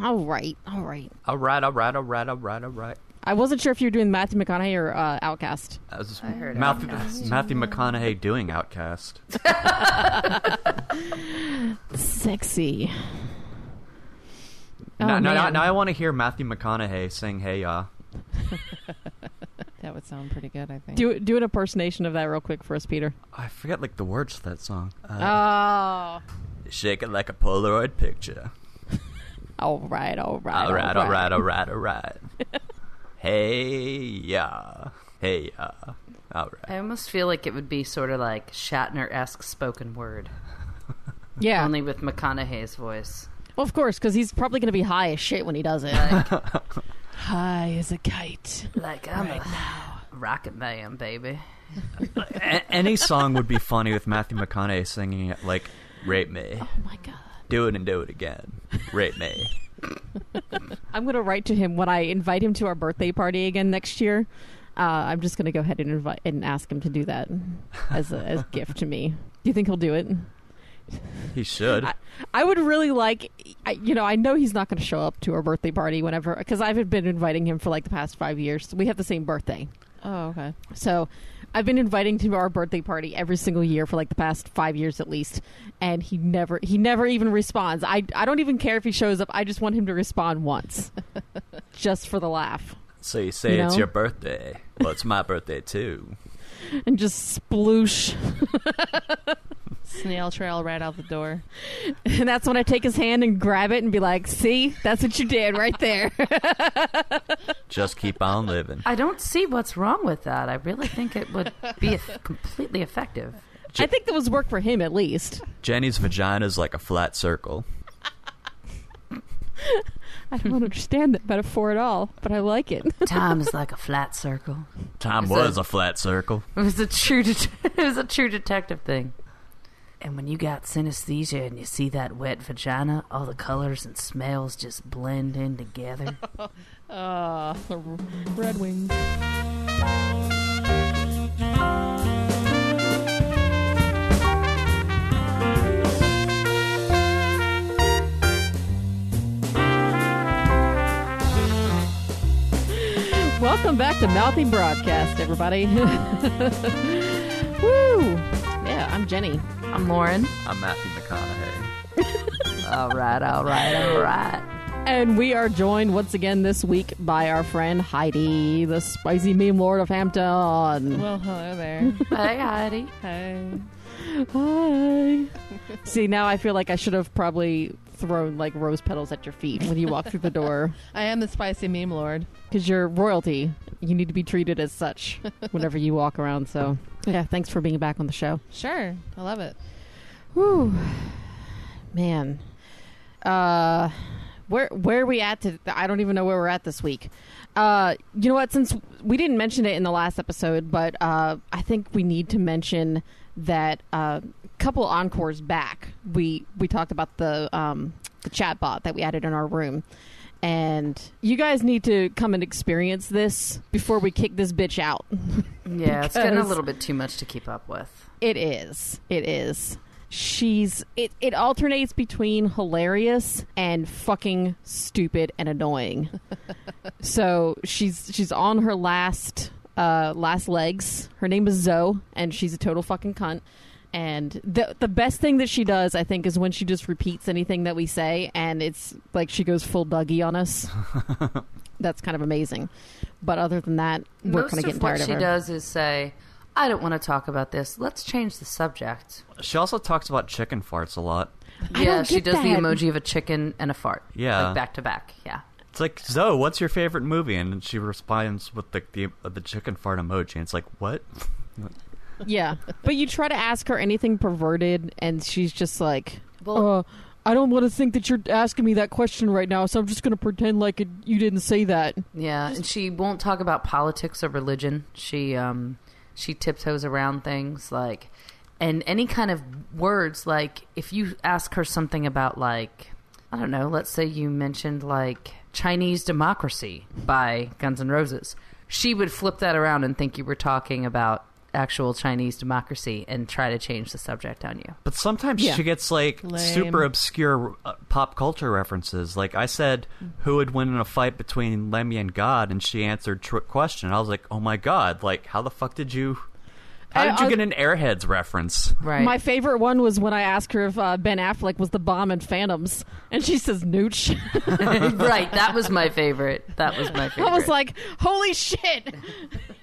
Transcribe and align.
all 0.00 0.24
right, 0.24 0.56
all 0.66 0.82
right. 0.82 1.10
All 1.26 1.36
right, 1.38 1.62
all 1.64 1.72
right, 1.72 1.94
all 1.96 2.02
right, 2.02 2.28
all 2.28 2.36
right, 2.36 2.62
all 2.64 2.70
right. 2.70 2.96
I 3.24 3.34
wasn't 3.34 3.60
sure 3.60 3.70
if 3.70 3.80
you 3.80 3.86
were 3.86 3.90
doing 3.92 4.10
Matthew 4.10 4.38
McConaughey 4.38 4.74
or 4.76 4.92
uh, 4.96 5.20
OutKast. 5.22 5.78
That 5.90 5.98
was 6.00 6.20
I 6.24 6.30
heard 6.30 6.56
Matthew, 6.56 6.88
OutKast. 6.88 7.30
Matthew 7.30 7.56
McConaughey 7.56 8.20
doing 8.20 8.48
OutKast. 8.48 9.14
Sexy. 11.94 12.90
Oh, 15.00 15.06
now, 15.06 15.18
now, 15.18 15.34
man. 15.44 15.52
now 15.54 15.62
I 15.62 15.70
want 15.70 15.88
to 15.88 15.92
hear 15.92 16.12
Matthew 16.12 16.46
McConaughey 16.46 17.10
sing 17.12 17.40
"Hey 17.40 17.60
Ya." 17.60 17.86
That 19.82 19.94
would 19.94 20.06
sound 20.06 20.30
pretty 20.30 20.48
good, 20.48 20.70
I 20.70 20.78
think. 20.78 20.96
do 20.96 21.18
do 21.18 21.36
an 21.36 21.42
impersonation 21.42 22.06
of 22.06 22.12
that 22.12 22.22
real 22.22 22.40
quick 22.40 22.62
for 22.62 22.76
us, 22.76 22.86
Peter. 22.86 23.14
I 23.36 23.48
forget 23.48 23.80
like 23.82 23.96
the 23.96 24.04
words 24.04 24.36
to 24.36 24.42
that 24.44 24.60
song. 24.60 24.92
Uh, 25.08 26.20
Oh, 26.22 26.32
Shake 26.70 27.02
it 27.02 27.08
like 27.08 27.28
a 27.28 27.32
Polaroid 27.32 27.96
picture. 27.96 28.52
All 29.62 29.78
right, 29.88 30.18
all 30.18 30.40
right, 30.40 30.66
All 30.66 30.74
right, 30.74 30.96
all 30.96 31.08
right, 31.10 31.32
all 31.32 31.40
right, 31.40 31.68
all 31.68 31.76
right. 31.76 32.16
hey 33.18 33.94
yeah. 33.98 34.88
hey 35.20 35.50
yeah. 35.58 35.70
All 36.34 36.46
right. 36.46 36.64
I 36.68 36.78
almost 36.78 37.10
feel 37.10 37.26
like 37.26 37.46
it 37.46 37.52
would 37.54 37.68
be 37.68 37.84
sort 37.84 38.10
of 38.10 38.18
like 38.18 38.52
Shatner-esque 38.52 39.42
spoken 39.42 39.94
word, 39.94 40.30
Yeah, 41.38 41.64
only 41.64 41.82
with 41.82 41.98
McConaughey's 41.98 42.74
voice. 42.76 43.28
well, 43.56 43.64
of 43.64 43.74
course, 43.74 43.98
because 43.98 44.14
he's 44.14 44.32
probably 44.32 44.58
going 44.60 44.68
to 44.68 44.72
be 44.72 44.82
high 44.82 45.12
as 45.12 45.20
shit 45.20 45.44
when 45.44 45.54
he 45.54 45.62
does 45.62 45.84
it. 45.84 45.92
high 47.14 47.76
as 47.78 47.92
a 47.92 47.98
kite. 47.98 48.66
Like 48.74 49.08
I'm 49.08 49.26
a 49.28 49.42
rocket 50.12 50.54
man, 50.56 50.96
baby. 50.96 51.38
A- 52.16 52.72
any 52.72 52.96
song 52.96 53.34
would 53.34 53.48
be 53.48 53.58
funny 53.58 53.92
with 53.92 54.06
Matthew 54.06 54.36
McConaughey 54.38 54.86
singing 54.86 55.28
it 55.30 55.44
like 55.44 55.70
"Rape 56.06 56.30
me, 56.30 56.58
Oh 56.60 56.68
my 56.84 56.96
god. 57.02 57.14
Do 57.52 57.66
it 57.68 57.76
and 57.76 57.84
do 57.84 58.00
it 58.00 58.10
again, 58.10 58.52
Rate 58.92 59.16
me." 59.18 59.46
I'm 60.94 61.04
going 61.04 61.14
to 61.14 61.22
write 61.22 61.44
to 61.46 61.54
him 61.54 61.76
when 61.76 61.88
I 61.88 62.00
invite 62.00 62.42
him 62.42 62.54
to 62.54 62.66
our 62.66 62.74
birthday 62.74 63.12
party 63.12 63.46
again 63.46 63.70
next 63.70 64.00
year. 64.00 64.26
Uh, 64.76 64.80
I'm 64.80 65.20
just 65.20 65.36
going 65.36 65.46
to 65.46 65.52
go 65.52 65.60
ahead 65.60 65.80
and 65.80 65.90
invite 65.90 66.20
and 66.24 66.44
ask 66.44 66.70
him 66.72 66.80
to 66.80 66.88
do 66.88 67.04
that 67.04 67.28
as 67.90 68.12
a 68.12 68.18
as 68.18 68.42
gift 68.52 68.78
to 68.78 68.86
me. 68.86 69.08
Do 69.42 69.50
you 69.50 69.52
think 69.52 69.68
he'll 69.68 69.76
do 69.76 69.94
it? 69.94 70.06
He 71.34 71.42
should. 71.42 71.84
I, 71.84 71.94
I 72.34 72.44
would 72.44 72.58
really 72.58 72.90
like, 72.90 73.30
I, 73.64 73.72
you 73.72 73.94
know, 73.94 74.04
I 74.04 74.16
know 74.16 74.34
he's 74.34 74.54
not 74.54 74.68
going 74.68 74.78
to 74.78 74.84
show 74.84 75.00
up 75.00 75.18
to 75.20 75.34
our 75.34 75.42
birthday 75.42 75.70
party 75.70 76.02
whenever 76.02 76.34
because 76.36 76.60
I've 76.60 76.88
been 76.90 77.06
inviting 77.06 77.46
him 77.46 77.58
for 77.58 77.70
like 77.70 77.84
the 77.84 77.90
past 77.90 78.16
five 78.16 78.38
years. 78.38 78.74
We 78.74 78.86
have 78.86 78.96
the 78.96 79.04
same 79.04 79.24
birthday, 79.24 79.68
oh, 80.04 80.28
okay. 80.28 80.54
so 80.74 81.08
I've 81.54 81.64
been 81.66 81.78
inviting 81.78 82.18
him 82.18 82.30
to 82.30 82.36
our 82.36 82.48
birthday 82.48 82.80
party 82.80 83.14
every 83.14 83.36
single 83.36 83.62
year 83.62 83.86
for 83.86 83.96
like 83.96 84.08
the 84.08 84.14
past 84.14 84.48
five 84.48 84.74
years 84.76 85.00
at 85.00 85.08
least, 85.08 85.42
and 85.80 86.02
he 86.02 86.16
never 86.16 86.58
he 86.62 86.78
never 86.78 87.06
even 87.06 87.30
responds. 87.30 87.84
I 87.84 88.04
I 88.14 88.24
don't 88.24 88.40
even 88.40 88.56
care 88.58 88.76
if 88.76 88.84
he 88.84 88.92
shows 88.92 89.20
up. 89.20 89.28
I 89.32 89.44
just 89.44 89.60
want 89.60 89.74
him 89.74 89.86
to 89.86 89.94
respond 89.94 90.44
once, 90.44 90.90
just 91.72 92.08
for 92.08 92.18
the 92.20 92.28
laugh, 92.28 92.74
So 93.00 93.18
you 93.18 93.32
say 93.32 93.56
You 93.56 93.64
it's 93.64 93.74
know? 93.74 93.78
your 93.78 93.86
birthday. 93.86 94.58
Well, 94.80 94.90
it's 94.90 95.04
my 95.04 95.22
birthday 95.22 95.60
too. 95.60 96.16
and 96.86 96.98
just 96.98 97.38
sploosh. 97.50 98.14
Snail 99.92 100.30
trail 100.30 100.64
right 100.64 100.80
out 100.82 100.96
the 100.96 101.02
door. 101.02 101.42
And 102.04 102.28
that's 102.28 102.46
when 102.46 102.56
I 102.56 102.62
take 102.62 102.82
his 102.82 102.96
hand 102.96 103.22
and 103.22 103.38
grab 103.38 103.70
it 103.72 103.82
and 103.82 103.92
be 103.92 104.00
like, 104.00 104.26
"See, 104.26 104.74
that's 104.82 105.02
what 105.02 105.18
you 105.18 105.26
did 105.26 105.56
right 105.56 105.78
there." 105.78 106.10
Just 107.68 107.96
keep 107.96 108.20
on 108.22 108.46
living. 108.46 108.82
I 108.86 108.94
don't 108.94 109.20
see 109.20 109.46
what's 109.46 109.76
wrong 109.76 110.04
with 110.04 110.24
that. 110.24 110.48
I 110.48 110.54
really 110.54 110.86
think 110.88 111.14
it 111.16 111.32
would 111.32 111.52
be 111.78 111.94
eff- 111.94 112.22
completely 112.24 112.82
effective. 112.82 113.34
I 113.78 113.86
think 113.86 114.04
that 114.06 114.12
was 114.12 114.28
work 114.28 114.48
for 114.50 114.60
him 114.60 114.82
at 114.82 114.92
least. 114.92 115.40
Jenny's 115.62 115.98
vagina 115.98 116.44
is 116.44 116.58
like 116.58 116.74
a 116.74 116.78
flat 116.78 117.16
circle. 117.16 117.64
I 120.30 120.38
don't 120.38 120.54
understand 120.54 121.14
that 121.14 121.26
metaphor 121.28 121.70
at 121.70 121.76
all, 121.76 122.10
but 122.22 122.32
I 122.32 122.40
like 122.40 122.72
it. 122.72 122.84
Time 123.06 123.40
is 123.40 123.52
like 123.54 123.70
a 123.72 123.76
flat 123.76 124.16
circle. 124.16 124.56
Time 124.98 125.24
Is 125.24 125.30
was 125.30 125.54
that- 125.54 125.60
a 125.60 125.64
flat 125.64 125.98
circle. 125.98 126.42
It 126.56 126.60
was 126.60 126.78
a 126.80 126.86
true. 126.86 127.22
Det- 127.22 127.48
it 127.64 127.76
was 127.76 127.96
a 127.96 128.04
true 128.04 128.28
detective 128.28 128.80
thing. 128.82 129.12
And 130.04 130.16
when 130.16 130.26
you 130.26 130.36
got 130.36 130.64
synesthesia 130.64 131.46
and 131.46 131.56
you 131.56 131.64
see 131.64 131.88
that 131.90 132.16
wet 132.16 132.42
vagina, 132.42 133.04
all 133.08 133.24
the 133.24 133.36
colors 133.36 133.86
and 133.86 133.96
smells 133.96 134.56
just 134.56 134.90
blend 134.90 135.36
in 135.36 135.56
together. 135.56 136.16
Uh, 136.90 137.54
Red 138.34 138.58
Wings. 138.58 138.90
Welcome 153.40 153.76
back 153.76 154.00
to 154.00 154.08
Mouthy 154.08 154.44
Broadcast, 154.44 155.20
everybody. 155.20 155.66
Woo! 157.62 158.16
Yeah, 158.64 158.88
I'm 158.92 159.06
Jenny. 159.06 159.40
I'm 159.72 159.88
Lauren. 159.88 160.26
I'm 160.46 160.60
Matthew 160.60 160.90
McConaughey. 160.92 162.68
All 162.72 162.88
right, 162.90 163.20
all 163.22 163.44
right, 163.44 163.74
all 163.74 164.00
right. 164.00 164.42
And 164.86 165.18
we 165.18 165.34
are 165.34 165.50
joined 165.50 165.92
once 165.94 166.14
again 166.14 166.42
this 166.42 166.64
week 166.64 166.94
by 166.98 167.28
our 167.30 167.42
friend 167.44 167.82
Heidi, 167.82 168.64
the 168.64 168.80
spicy 168.80 169.34
meme 169.34 169.58
lord 169.58 169.80
of 169.82 169.90
Hampton. 169.90 170.98
Well, 171.00 171.18
hello 171.18 171.54
there. 171.56 171.92
Hey, 172.08 172.38
Heidi. 172.38 172.86
Hey. 173.02 173.52
Hi. 174.32 175.24
See, 175.84 176.06
now 176.06 176.26
I 176.26 176.38
feel 176.38 176.54
like 176.54 176.70
I 176.70 176.76
should 176.76 176.94
have 176.94 177.12
probably 177.14 177.76
thrown 177.94 178.38
like 178.38 178.54
rose 178.54 178.80
petals 178.80 179.12
at 179.12 179.26
your 179.26 179.34
feet 179.34 179.62
when 179.64 179.76
you 179.76 179.86
walk 179.88 180.06
through 180.08 180.18
the 180.20 180.30
door 180.30 180.74
I 180.94 181.04
am 181.04 181.20
the 181.20 181.28
spicy 181.28 181.68
meme 181.68 181.90
lord. 181.90 182.26
because 182.48 182.66
you're 182.68 182.88
royalty. 182.88 183.52
You 183.80 183.94
need 183.94 184.08
to 184.08 184.14
be 184.14 184.22
treated 184.22 184.58
as 184.58 184.72
such 184.72 185.20
whenever 185.50 185.76
you 185.76 185.92
walk 185.94 186.18
around. 186.18 186.48
So, 186.48 186.78
yeah, 187.06 187.24
thanks 187.24 187.48
for 187.48 187.60
being 187.60 187.78
back 187.78 187.98
on 188.00 188.06
the 188.06 188.12
show. 188.12 188.40
Sure. 188.50 188.96
I 189.16 189.22
love 189.22 189.40
it. 189.40 189.56
Whew. 190.34 190.74
Man. 191.92 192.38
Uh 193.24 193.90
where 194.48 194.68
where 194.72 195.02
are 195.02 195.06
we 195.06 195.20
at 195.20 195.40
to 195.42 195.58
I 195.66 195.86
don't 195.86 196.00
even 196.00 196.14
know 196.14 196.24
where 196.24 196.36
we're 196.36 196.48
at 196.48 196.64
this 196.64 196.82
week. 196.82 197.10
Uh 197.56 197.94
you 198.14 198.28
know 198.28 198.34
what 198.34 198.52
since 198.52 198.74
we 199.02 199.16
didn't 199.16 199.36
mention 199.36 199.66
it 199.66 199.76
in 199.76 199.82
the 199.82 199.90
last 199.90 200.18
episode, 200.18 200.70
but 200.70 200.94
uh 201.00 201.36
I 201.52 201.62
think 201.62 201.88
we 201.92 202.02
need 202.02 202.28
to 202.30 202.38
mention 202.38 203.02
that 203.36 203.82
uh 203.92 204.20
couple 204.58 204.84
encores 204.84 205.40
back 205.40 205.88
we 206.14 206.46
we 206.56 206.68
talked 206.68 206.92
about 206.92 207.16
the 207.16 207.48
um 207.56 207.92
the 208.22 208.30
chat 208.30 208.60
bot 208.60 208.84
that 208.84 208.94
we 208.94 209.02
added 209.02 209.24
in 209.24 209.32
our 209.32 209.46
room. 209.46 209.82
And 210.42 211.00
you 211.20 211.36
guys 211.36 211.62
need 211.62 211.84
to 211.84 212.10
come 212.10 212.34
and 212.34 212.42
experience 212.42 213.06
this 213.06 213.60
before 213.70 214.00
we 214.00 214.10
kick 214.10 214.36
this 214.36 214.52
bitch 214.52 214.78
out. 214.78 215.06
Yeah, 215.74 216.04
it's 216.04 216.14
getting 216.14 216.38
a 216.38 216.44
little 216.44 216.64
bit 216.64 216.80
too 216.80 216.92
much 216.92 217.16
to 217.18 217.24
keep 217.24 217.48
up 217.48 217.66
with. 217.66 218.10
It 218.20 218.36
is. 218.36 219.00
It 219.08 219.26
is. 219.26 219.78
She's 220.10 220.84
it 220.96 221.12
it 221.20 221.32
alternates 221.32 221.94
between 221.94 222.50
hilarious 222.50 223.46
and 223.56 223.88
fucking 223.88 224.56
stupid 224.64 225.32
and 225.38 225.48
annoying. 225.48 226.10
so 227.00 227.56
she's 227.64 228.10
she's 228.12 228.32
on 228.32 228.58
her 228.58 228.74
last 228.74 229.50
uh 229.78 230.12
last 230.14 230.48
legs. 230.48 231.08
Her 231.16 231.28
name 231.28 231.48
is 231.48 231.54
Zoe 231.54 231.94
and 232.12 232.34
she's 232.34 232.52
a 232.52 232.58
total 232.58 232.82
fucking 232.82 233.14
cunt. 233.14 233.40
And 233.92 234.40
the 234.42 234.74
the 234.78 234.88
best 234.88 235.20
thing 235.20 235.36
that 235.36 235.48
she 235.48 235.64
does, 235.64 235.94
I 235.94 236.04
think, 236.04 236.26
is 236.26 236.38
when 236.38 236.50
she 236.50 236.64
just 236.64 236.88
repeats 236.88 237.28
anything 237.28 237.64
that 237.64 237.76
we 237.76 237.86
say, 237.86 238.30
and 238.34 238.62
it's 238.62 238.94
like 239.12 239.28
she 239.28 239.44
goes 239.44 239.62
full 239.62 239.84
Dougie 239.84 240.26
on 240.26 240.34
us. 240.34 240.66
That's 241.80 242.00
kind 242.00 242.14
of 242.14 242.22
amazing. 242.22 242.70
But 243.22 243.38
other 243.38 243.60
than 243.60 243.76
that, 243.76 244.04
we're 244.24 244.48
kind 244.48 244.60
of 244.60 244.64
getting 244.64 244.80
tired 244.80 244.80
of 244.80 244.80
what 244.80 244.80
tired 244.80 245.00
of 245.02 245.08
what 245.08 245.14
she 245.18 245.20
does 245.20 245.50
is 245.50 245.64
say, 245.64 246.14
"I 246.56 246.68
don't 246.68 246.82
want 246.82 246.92
to 246.92 246.98
talk 246.98 247.28
about 247.28 247.50
this. 247.50 247.78
Let's 247.78 248.02
change 248.02 248.38
the 248.38 248.46
subject." 248.46 249.24
She 249.42 249.58
also 249.58 249.76
talks 249.76 250.08
about 250.08 250.26
chicken 250.26 250.62
farts 250.62 250.96
a 250.96 251.00
lot. 251.00 251.30
I 251.74 251.82
yeah, 251.82 251.96
don't 251.96 252.06
she 252.06 252.14
get 252.16 252.24
does 252.24 252.42
the 252.42 252.50
emoji 252.50 252.88
of 252.88 252.96
a 252.96 253.00
chicken 253.00 253.54
and 253.58 253.70
a 253.70 253.74
fart. 253.74 254.04
Yeah. 254.14 254.46
like 254.46 254.54
back 254.54 254.74
to 254.74 254.82
back. 254.82 255.14
Yeah. 255.26 255.40
It's 255.70 255.80
like 255.80 256.00
Zoe, 256.00 256.36
what's 256.36 256.60
your 256.60 256.68
favorite 256.68 257.04
movie? 257.04 257.36
And 257.36 257.62
she 257.62 257.78
responds 257.78 258.54
with 258.54 258.70
the 258.72 258.82
the, 258.92 259.08
the 259.28 259.40
chicken 259.40 259.76
fart 259.76 259.98
emoji. 259.98 260.36
And 260.36 260.42
it's 260.42 260.54
like 260.54 260.64
what? 260.78 261.02
Yeah, 262.26 262.56
but 262.82 262.94
you 262.96 263.06
try 263.06 263.28
to 263.28 263.34
ask 263.34 263.68
her 263.68 263.78
anything 263.78 264.18
perverted, 264.18 264.94
and 264.98 265.22
she's 265.22 265.52
just 265.52 265.80
like, 265.80 266.20
Well- 266.44 266.78
uh, 266.78 266.82
"I 267.24 267.34
don't 267.34 267.50
want 267.50 267.64
to 267.64 267.70
think 267.70 267.94
that 267.94 268.08
you're 268.08 268.20
asking 268.28 268.64
me 268.64 268.74
that 268.74 268.90
question 268.90 269.30
right 269.30 269.48
now, 269.48 269.66
so 269.66 269.78
I'm 269.80 269.86
just 269.86 270.02
going 270.02 270.10
to 270.12 270.16
pretend 270.16 270.58
like 270.60 270.80
it, 270.80 270.88
you 271.04 271.18
didn't 271.18 271.40
say 271.40 271.64
that." 271.64 271.96
Yeah, 272.14 272.48
and 272.48 272.66
she 272.66 272.90
won't 272.90 273.20
talk 273.20 273.40
about 273.40 273.64
politics 273.64 274.22
or 274.24 274.28
religion. 274.28 274.84
She 274.92 275.36
um 275.36 275.78
she 276.14 276.34
tiptoes 276.34 276.84
around 276.84 277.24
things 277.24 277.72
like 277.72 278.10
and 278.60 278.82
any 278.86 279.06
kind 279.06 279.30
of 279.30 279.40
words 279.74 280.26
like 280.26 280.66
if 280.76 280.92
you 280.92 281.16
ask 281.24 281.54
her 281.54 281.64
something 281.64 282.06
about 282.06 282.36
like 282.38 282.92
I 283.32 283.38
don't 283.38 283.50
know, 283.50 283.66
let's 283.68 283.88
say 283.90 284.04
you 284.04 284.28
mentioned 284.28 284.82
like 284.82 285.32
Chinese 285.54 286.04
democracy 286.04 286.86
by 287.06 287.50
Guns 287.58 287.80
N' 287.80 287.88
Roses. 287.88 288.36
She 288.68 288.92
would 288.94 289.10
flip 289.12 289.38
that 289.38 289.54
around 289.56 289.84
and 289.84 289.96
think 289.96 290.18
you 290.18 290.24
were 290.24 290.34
talking 290.34 290.84
about 290.84 291.24
actual 291.54 291.92
Chinese 291.94 292.36
democracy 292.38 293.04
and 293.08 293.28
try 293.28 293.50
to 293.50 293.58
change 293.58 293.92
the 293.92 293.98
subject 293.98 294.44
on 294.44 294.58
you. 294.58 294.74
But 294.84 294.94
sometimes 294.94 295.42
Yeah. 295.42 295.54
she 295.54 295.62
gets 295.62 295.90
like 295.90 296.22
Lame. 296.24 296.38
super 296.38 296.82
obscure 296.82 297.56
uh, 297.64 297.74
pop 297.88 298.14
culture 298.16 298.50
references. 298.50 299.16
Like 299.16 299.34
I 299.34 299.46
said, 299.46 299.86
who 300.20 300.36
would 300.36 300.52
win 300.52 300.68
in 300.68 300.76
a 300.78 300.84
fight 300.84 301.16
between 301.18 301.70
Lemmy 301.70 301.96
and 301.98 302.12
God, 302.14 302.50
and 302.50 302.62
she 302.62 302.84
answered 302.84 303.22
trick 303.22 303.48
question. 303.48 303.92
I 303.92 304.00
was 304.00 304.08
like, 304.08 304.24
oh 304.30 304.40
my 304.40 304.56
god! 304.56 305.02
Like 305.02 305.26
how 305.26 305.42
the 305.42 305.50
fuck 305.50 305.74
did 305.74 305.92
you? 305.92 306.18
How 306.90 307.04
did 307.04 307.20
you 307.20 307.26
I- 307.26 307.28
get 307.30 307.40
an 307.40 307.52
Airheads 307.52 308.06
reference? 308.06 308.74
Right. 308.82 309.02
My 309.02 309.16
favorite 309.16 309.58
one 309.60 309.80
was 309.80 309.98
when 309.98 310.12
I 310.12 310.20
asked 310.22 310.52
her 310.52 310.66
if 310.66 310.76
uh, 310.78 310.98
Ben 310.98 311.16
Affleck 311.16 311.58
was 311.58 311.70
the 311.70 311.78
bomb 311.78 312.10
in 312.10 312.20
Phantoms, 312.20 312.84
and 313.10 313.24
she 313.24 313.38
says 313.38 313.64
Nooch. 313.64 314.10
right. 314.98 315.32
That 315.32 315.54
was 315.54 315.70
my 315.70 315.88
favorite. 315.88 316.44
That 316.56 316.76
was 316.76 316.92
my 316.92 317.08
favorite. 317.08 317.30
I 317.30 317.34
was 317.34 317.48
like, 317.48 317.72
"Holy 317.98 318.34
shit!" 318.34 318.94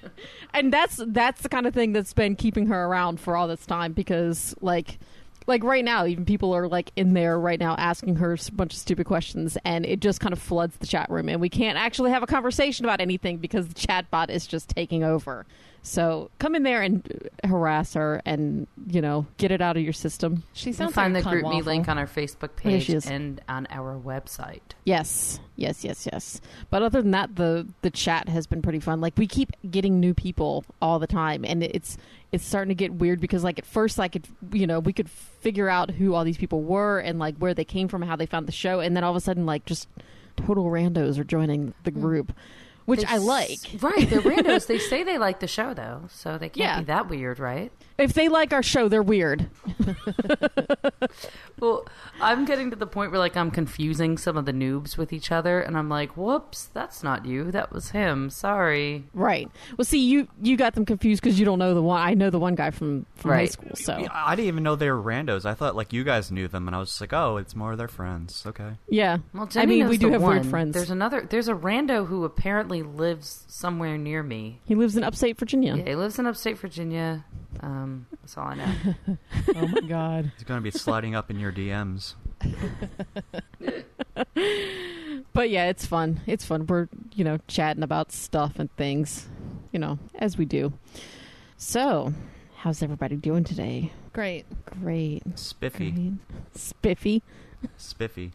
and 0.53 0.73
that's 0.73 1.01
that's 1.07 1.41
the 1.41 1.49
kind 1.49 1.65
of 1.65 1.73
thing 1.73 1.93
that's 1.93 2.13
been 2.13 2.35
keeping 2.35 2.67
her 2.67 2.85
around 2.85 3.19
for 3.19 3.35
all 3.35 3.47
this 3.47 3.65
time 3.65 3.93
because, 3.93 4.55
like, 4.61 4.99
like 5.47 5.63
right 5.63 5.83
now, 5.83 6.05
even 6.05 6.25
people 6.25 6.53
are 6.55 6.67
like 6.67 6.91
in 6.95 7.13
there 7.13 7.39
right 7.39 7.59
now 7.59 7.75
asking 7.75 8.15
her 8.17 8.33
a 8.33 8.51
bunch 8.53 8.73
of 8.73 8.79
stupid 8.79 9.05
questions, 9.05 9.57
and 9.65 9.85
it 9.85 9.99
just 9.99 10.19
kind 10.19 10.33
of 10.33 10.39
floods 10.39 10.77
the 10.77 10.87
chat 10.87 11.09
room, 11.09 11.29
and 11.29 11.41
we 11.41 11.49
can't 11.49 11.77
actually 11.77 12.11
have 12.11 12.23
a 12.23 12.27
conversation 12.27 12.85
about 12.85 13.01
anything 13.01 13.37
because 13.37 13.67
the 13.67 13.73
chat 13.73 14.09
bot 14.11 14.29
is 14.29 14.47
just 14.47 14.69
taking 14.69 15.03
over. 15.03 15.45
So 15.81 16.29
come 16.39 16.55
in 16.55 16.63
there 16.63 16.81
and 16.81 17.29
harass 17.43 17.93
her, 17.93 18.21
and 18.25 18.67
you 18.87 19.01
know, 19.01 19.25
get 19.37 19.51
it 19.51 19.61
out 19.61 19.77
of 19.77 19.83
your 19.83 19.93
system. 19.93 20.43
She 20.53 20.73
sounds 20.73 20.93
find 20.93 21.13
like 21.13 21.23
the 21.23 21.29
GroupMe 21.29 21.63
link 21.63 21.87
on 21.87 21.97
our 21.97 22.07
Facebook 22.07 22.55
page 22.55 22.89
and 22.89 23.41
on 23.47 23.67
our 23.69 23.97
website. 23.97 24.61
Yes, 24.83 25.39
yes, 25.55 25.83
yes, 25.83 26.07
yes. 26.11 26.41
But 26.69 26.83
other 26.83 27.01
than 27.01 27.11
that, 27.11 27.35
the 27.35 27.67
the 27.81 27.89
chat 27.89 28.27
has 28.27 28.45
been 28.45 28.61
pretty 28.61 28.79
fun. 28.79 28.99
Like 28.99 29.13
we 29.17 29.27
keep 29.27 29.51
getting 29.69 29.99
new 29.99 30.13
people 30.13 30.65
all 30.81 30.99
the 30.99 31.07
time, 31.07 31.45
and 31.45 31.63
it's 31.63 31.97
it's 32.31 32.45
starting 32.45 32.69
to 32.69 32.75
get 32.75 32.93
weird 32.93 33.21
because 33.21 33.43
like 33.43 33.57
at 33.57 33.65
first, 33.65 33.97
like 33.97 34.15
it, 34.15 34.25
you 34.51 34.67
know, 34.67 34.79
we 34.79 34.93
could 34.93 35.09
figure 35.09 35.69
out 35.69 35.91
who 35.91 36.13
all 36.13 36.23
these 36.23 36.37
people 36.37 36.61
were 36.61 36.99
and 36.99 37.19
like 37.19 37.37
where 37.37 37.53
they 37.53 37.65
came 37.65 37.87
from, 37.87 38.01
and 38.01 38.09
how 38.09 38.17
they 38.17 38.25
found 38.25 38.47
the 38.47 38.51
show, 38.53 38.79
and 38.81 38.95
then 38.95 39.03
all 39.03 39.11
of 39.11 39.17
a 39.17 39.21
sudden, 39.21 39.45
like 39.45 39.65
just 39.65 39.87
total 40.35 40.65
randos 40.65 41.17
are 41.17 41.23
joining 41.23 41.73
the 41.83 41.91
hmm. 41.91 42.01
group, 42.01 42.33
which 42.89 43.01
They 43.01 43.07
I 43.07 43.15
s- 43.15 43.21
like. 43.23 43.59
Right. 43.81 44.09
They're 44.09 44.21
randos. 44.21 44.67
they 44.67 44.79
say 44.91 45.03
they 45.03 45.17
like 45.17 45.39
the 45.39 45.47
show, 45.47 45.73
though, 45.73 46.03
so 46.09 46.37
they 46.37 46.49
can't 46.49 46.57
Yeah. 46.57 46.79
be 46.79 46.85
that 46.85 47.07
weird, 47.09 47.39
right? 47.39 47.71
If 47.97 48.13
they 48.13 48.29
like 48.29 48.53
our 48.53 48.63
show, 48.63 48.87
they're 48.89 49.03
weird. 49.03 49.49
Well, 51.59 51.85
I'm 52.21 52.45
getting 52.45 52.69
to 52.69 52.77
the 52.77 52.87
point 52.87 53.11
where 53.11 53.19
like 53.19 53.35
I'm 53.35 53.51
confusing 53.51 54.17
some 54.17 54.37
of 54.37 54.45
the 54.45 54.53
noobs 54.53 54.97
with 54.97 55.11
each 55.11 55.29
other, 55.29 55.59
and 55.59 55.77
I'm 55.77 55.89
like, 55.89 56.15
"Whoops, 56.15 56.67
that's 56.73 57.03
not 57.03 57.25
you. 57.25 57.51
That 57.51 57.73
was 57.73 57.89
him. 57.89 58.29
Sorry." 58.29 59.03
Right. 59.13 59.49
Well, 59.77 59.83
see, 59.83 59.99
you 59.99 60.29
you 60.41 60.55
got 60.55 60.75
them 60.75 60.85
confused 60.85 61.21
because 61.21 61.37
you 61.37 61.43
don't 61.45 61.59
know 61.59 61.73
the 61.73 61.81
one. 61.81 61.99
I 62.01 62.13
know 62.13 62.29
the 62.29 62.39
one 62.39 62.55
guy 62.55 62.71
from 62.71 63.05
from 63.15 63.31
high 63.31 63.45
school, 63.47 63.75
so 63.75 64.07
I 64.13 64.37
didn't 64.37 64.47
even 64.47 64.63
know 64.63 64.77
they 64.77 64.89
were 64.89 65.01
randos. 65.03 65.45
I 65.45 65.53
thought 65.53 65.75
like 65.75 65.91
you 65.91 66.05
guys 66.05 66.31
knew 66.31 66.47
them, 66.47 66.67
and 66.69 66.75
I 66.75 66.79
was 66.79 66.89
just 66.89 67.01
like, 67.01 67.11
oh, 67.11 67.35
it's 67.35 67.53
more 67.55 67.73
of 67.73 67.77
their 67.77 67.89
friends. 67.89 68.43
Okay. 68.47 68.71
yeah. 68.87 69.17
Well, 69.33 69.49
I 69.55 69.65
mean, 69.65 69.89
we 69.89 69.97
do 69.97 70.07
the 70.07 70.13
have 70.13 70.21
weird 70.21 70.45
friends. 70.45 70.73
There's 70.73 70.91
another. 70.91 71.27
There's 71.29 71.49
a 71.49 71.53
rando 71.55 72.07
who 72.07 72.23
apparently 72.23 72.78
lives 72.83 73.45
somewhere 73.47 73.97
near 73.97 74.23
me. 74.23 74.59
He 74.65 74.75
lives 74.75 74.95
in 74.97 75.03
upstate 75.03 75.37
Virginia. 75.37 75.75
Yeah, 75.75 75.83
he 75.83 75.95
lives 75.95 76.19
in 76.19 76.25
upstate 76.25 76.57
Virginia. 76.57 77.25
Um, 77.61 78.05
that's 78.21 78.37
all 78.37 78.47
I 78.47 78.55
know. 78.55 78.73
Oh 79.55 79.67
my 79.67 79.81
god. 79.81 80.31
He's 80.35 80.43
gonna 80.45 80.61
be 80.61 80.71
sliding 80.71 81.15
up 81.15 81.29
in 81.29 81.39
your 81.39 81.51
DMs. 81.51 82.15
But 85.33 85.49
yeah, 85.49 85.65
it's 85.69 85.85
fun. 85.85 86.21
It's 86.27 86.43
fun. 86.43 86.65
We're, 86.67 86.87
you 87.13 87.23
know, 87.23 87.37
chatting 87.47 87.83
about 87.83 88.11
stuff 88.11 88.57
and 88.57 88.75
things, 88.77 89.27
you 89.71 89.79
know, 89.79 89.99
as 90.15 90.37
we 90.37 90.45
do. 90.45 90.73
So, 91.57 92.13
how's 92.57 92.81
everybody 92.81 93.15
doing 93.15 93.43
today? 93.43 93.91
Great. 94.11 94.45
Great. 94.81 95.23
Spiffy, 95.37 95.91
Great. 95.91 96.13
Spiffy. 96.55 97.23
spiffy, 97.77 98.31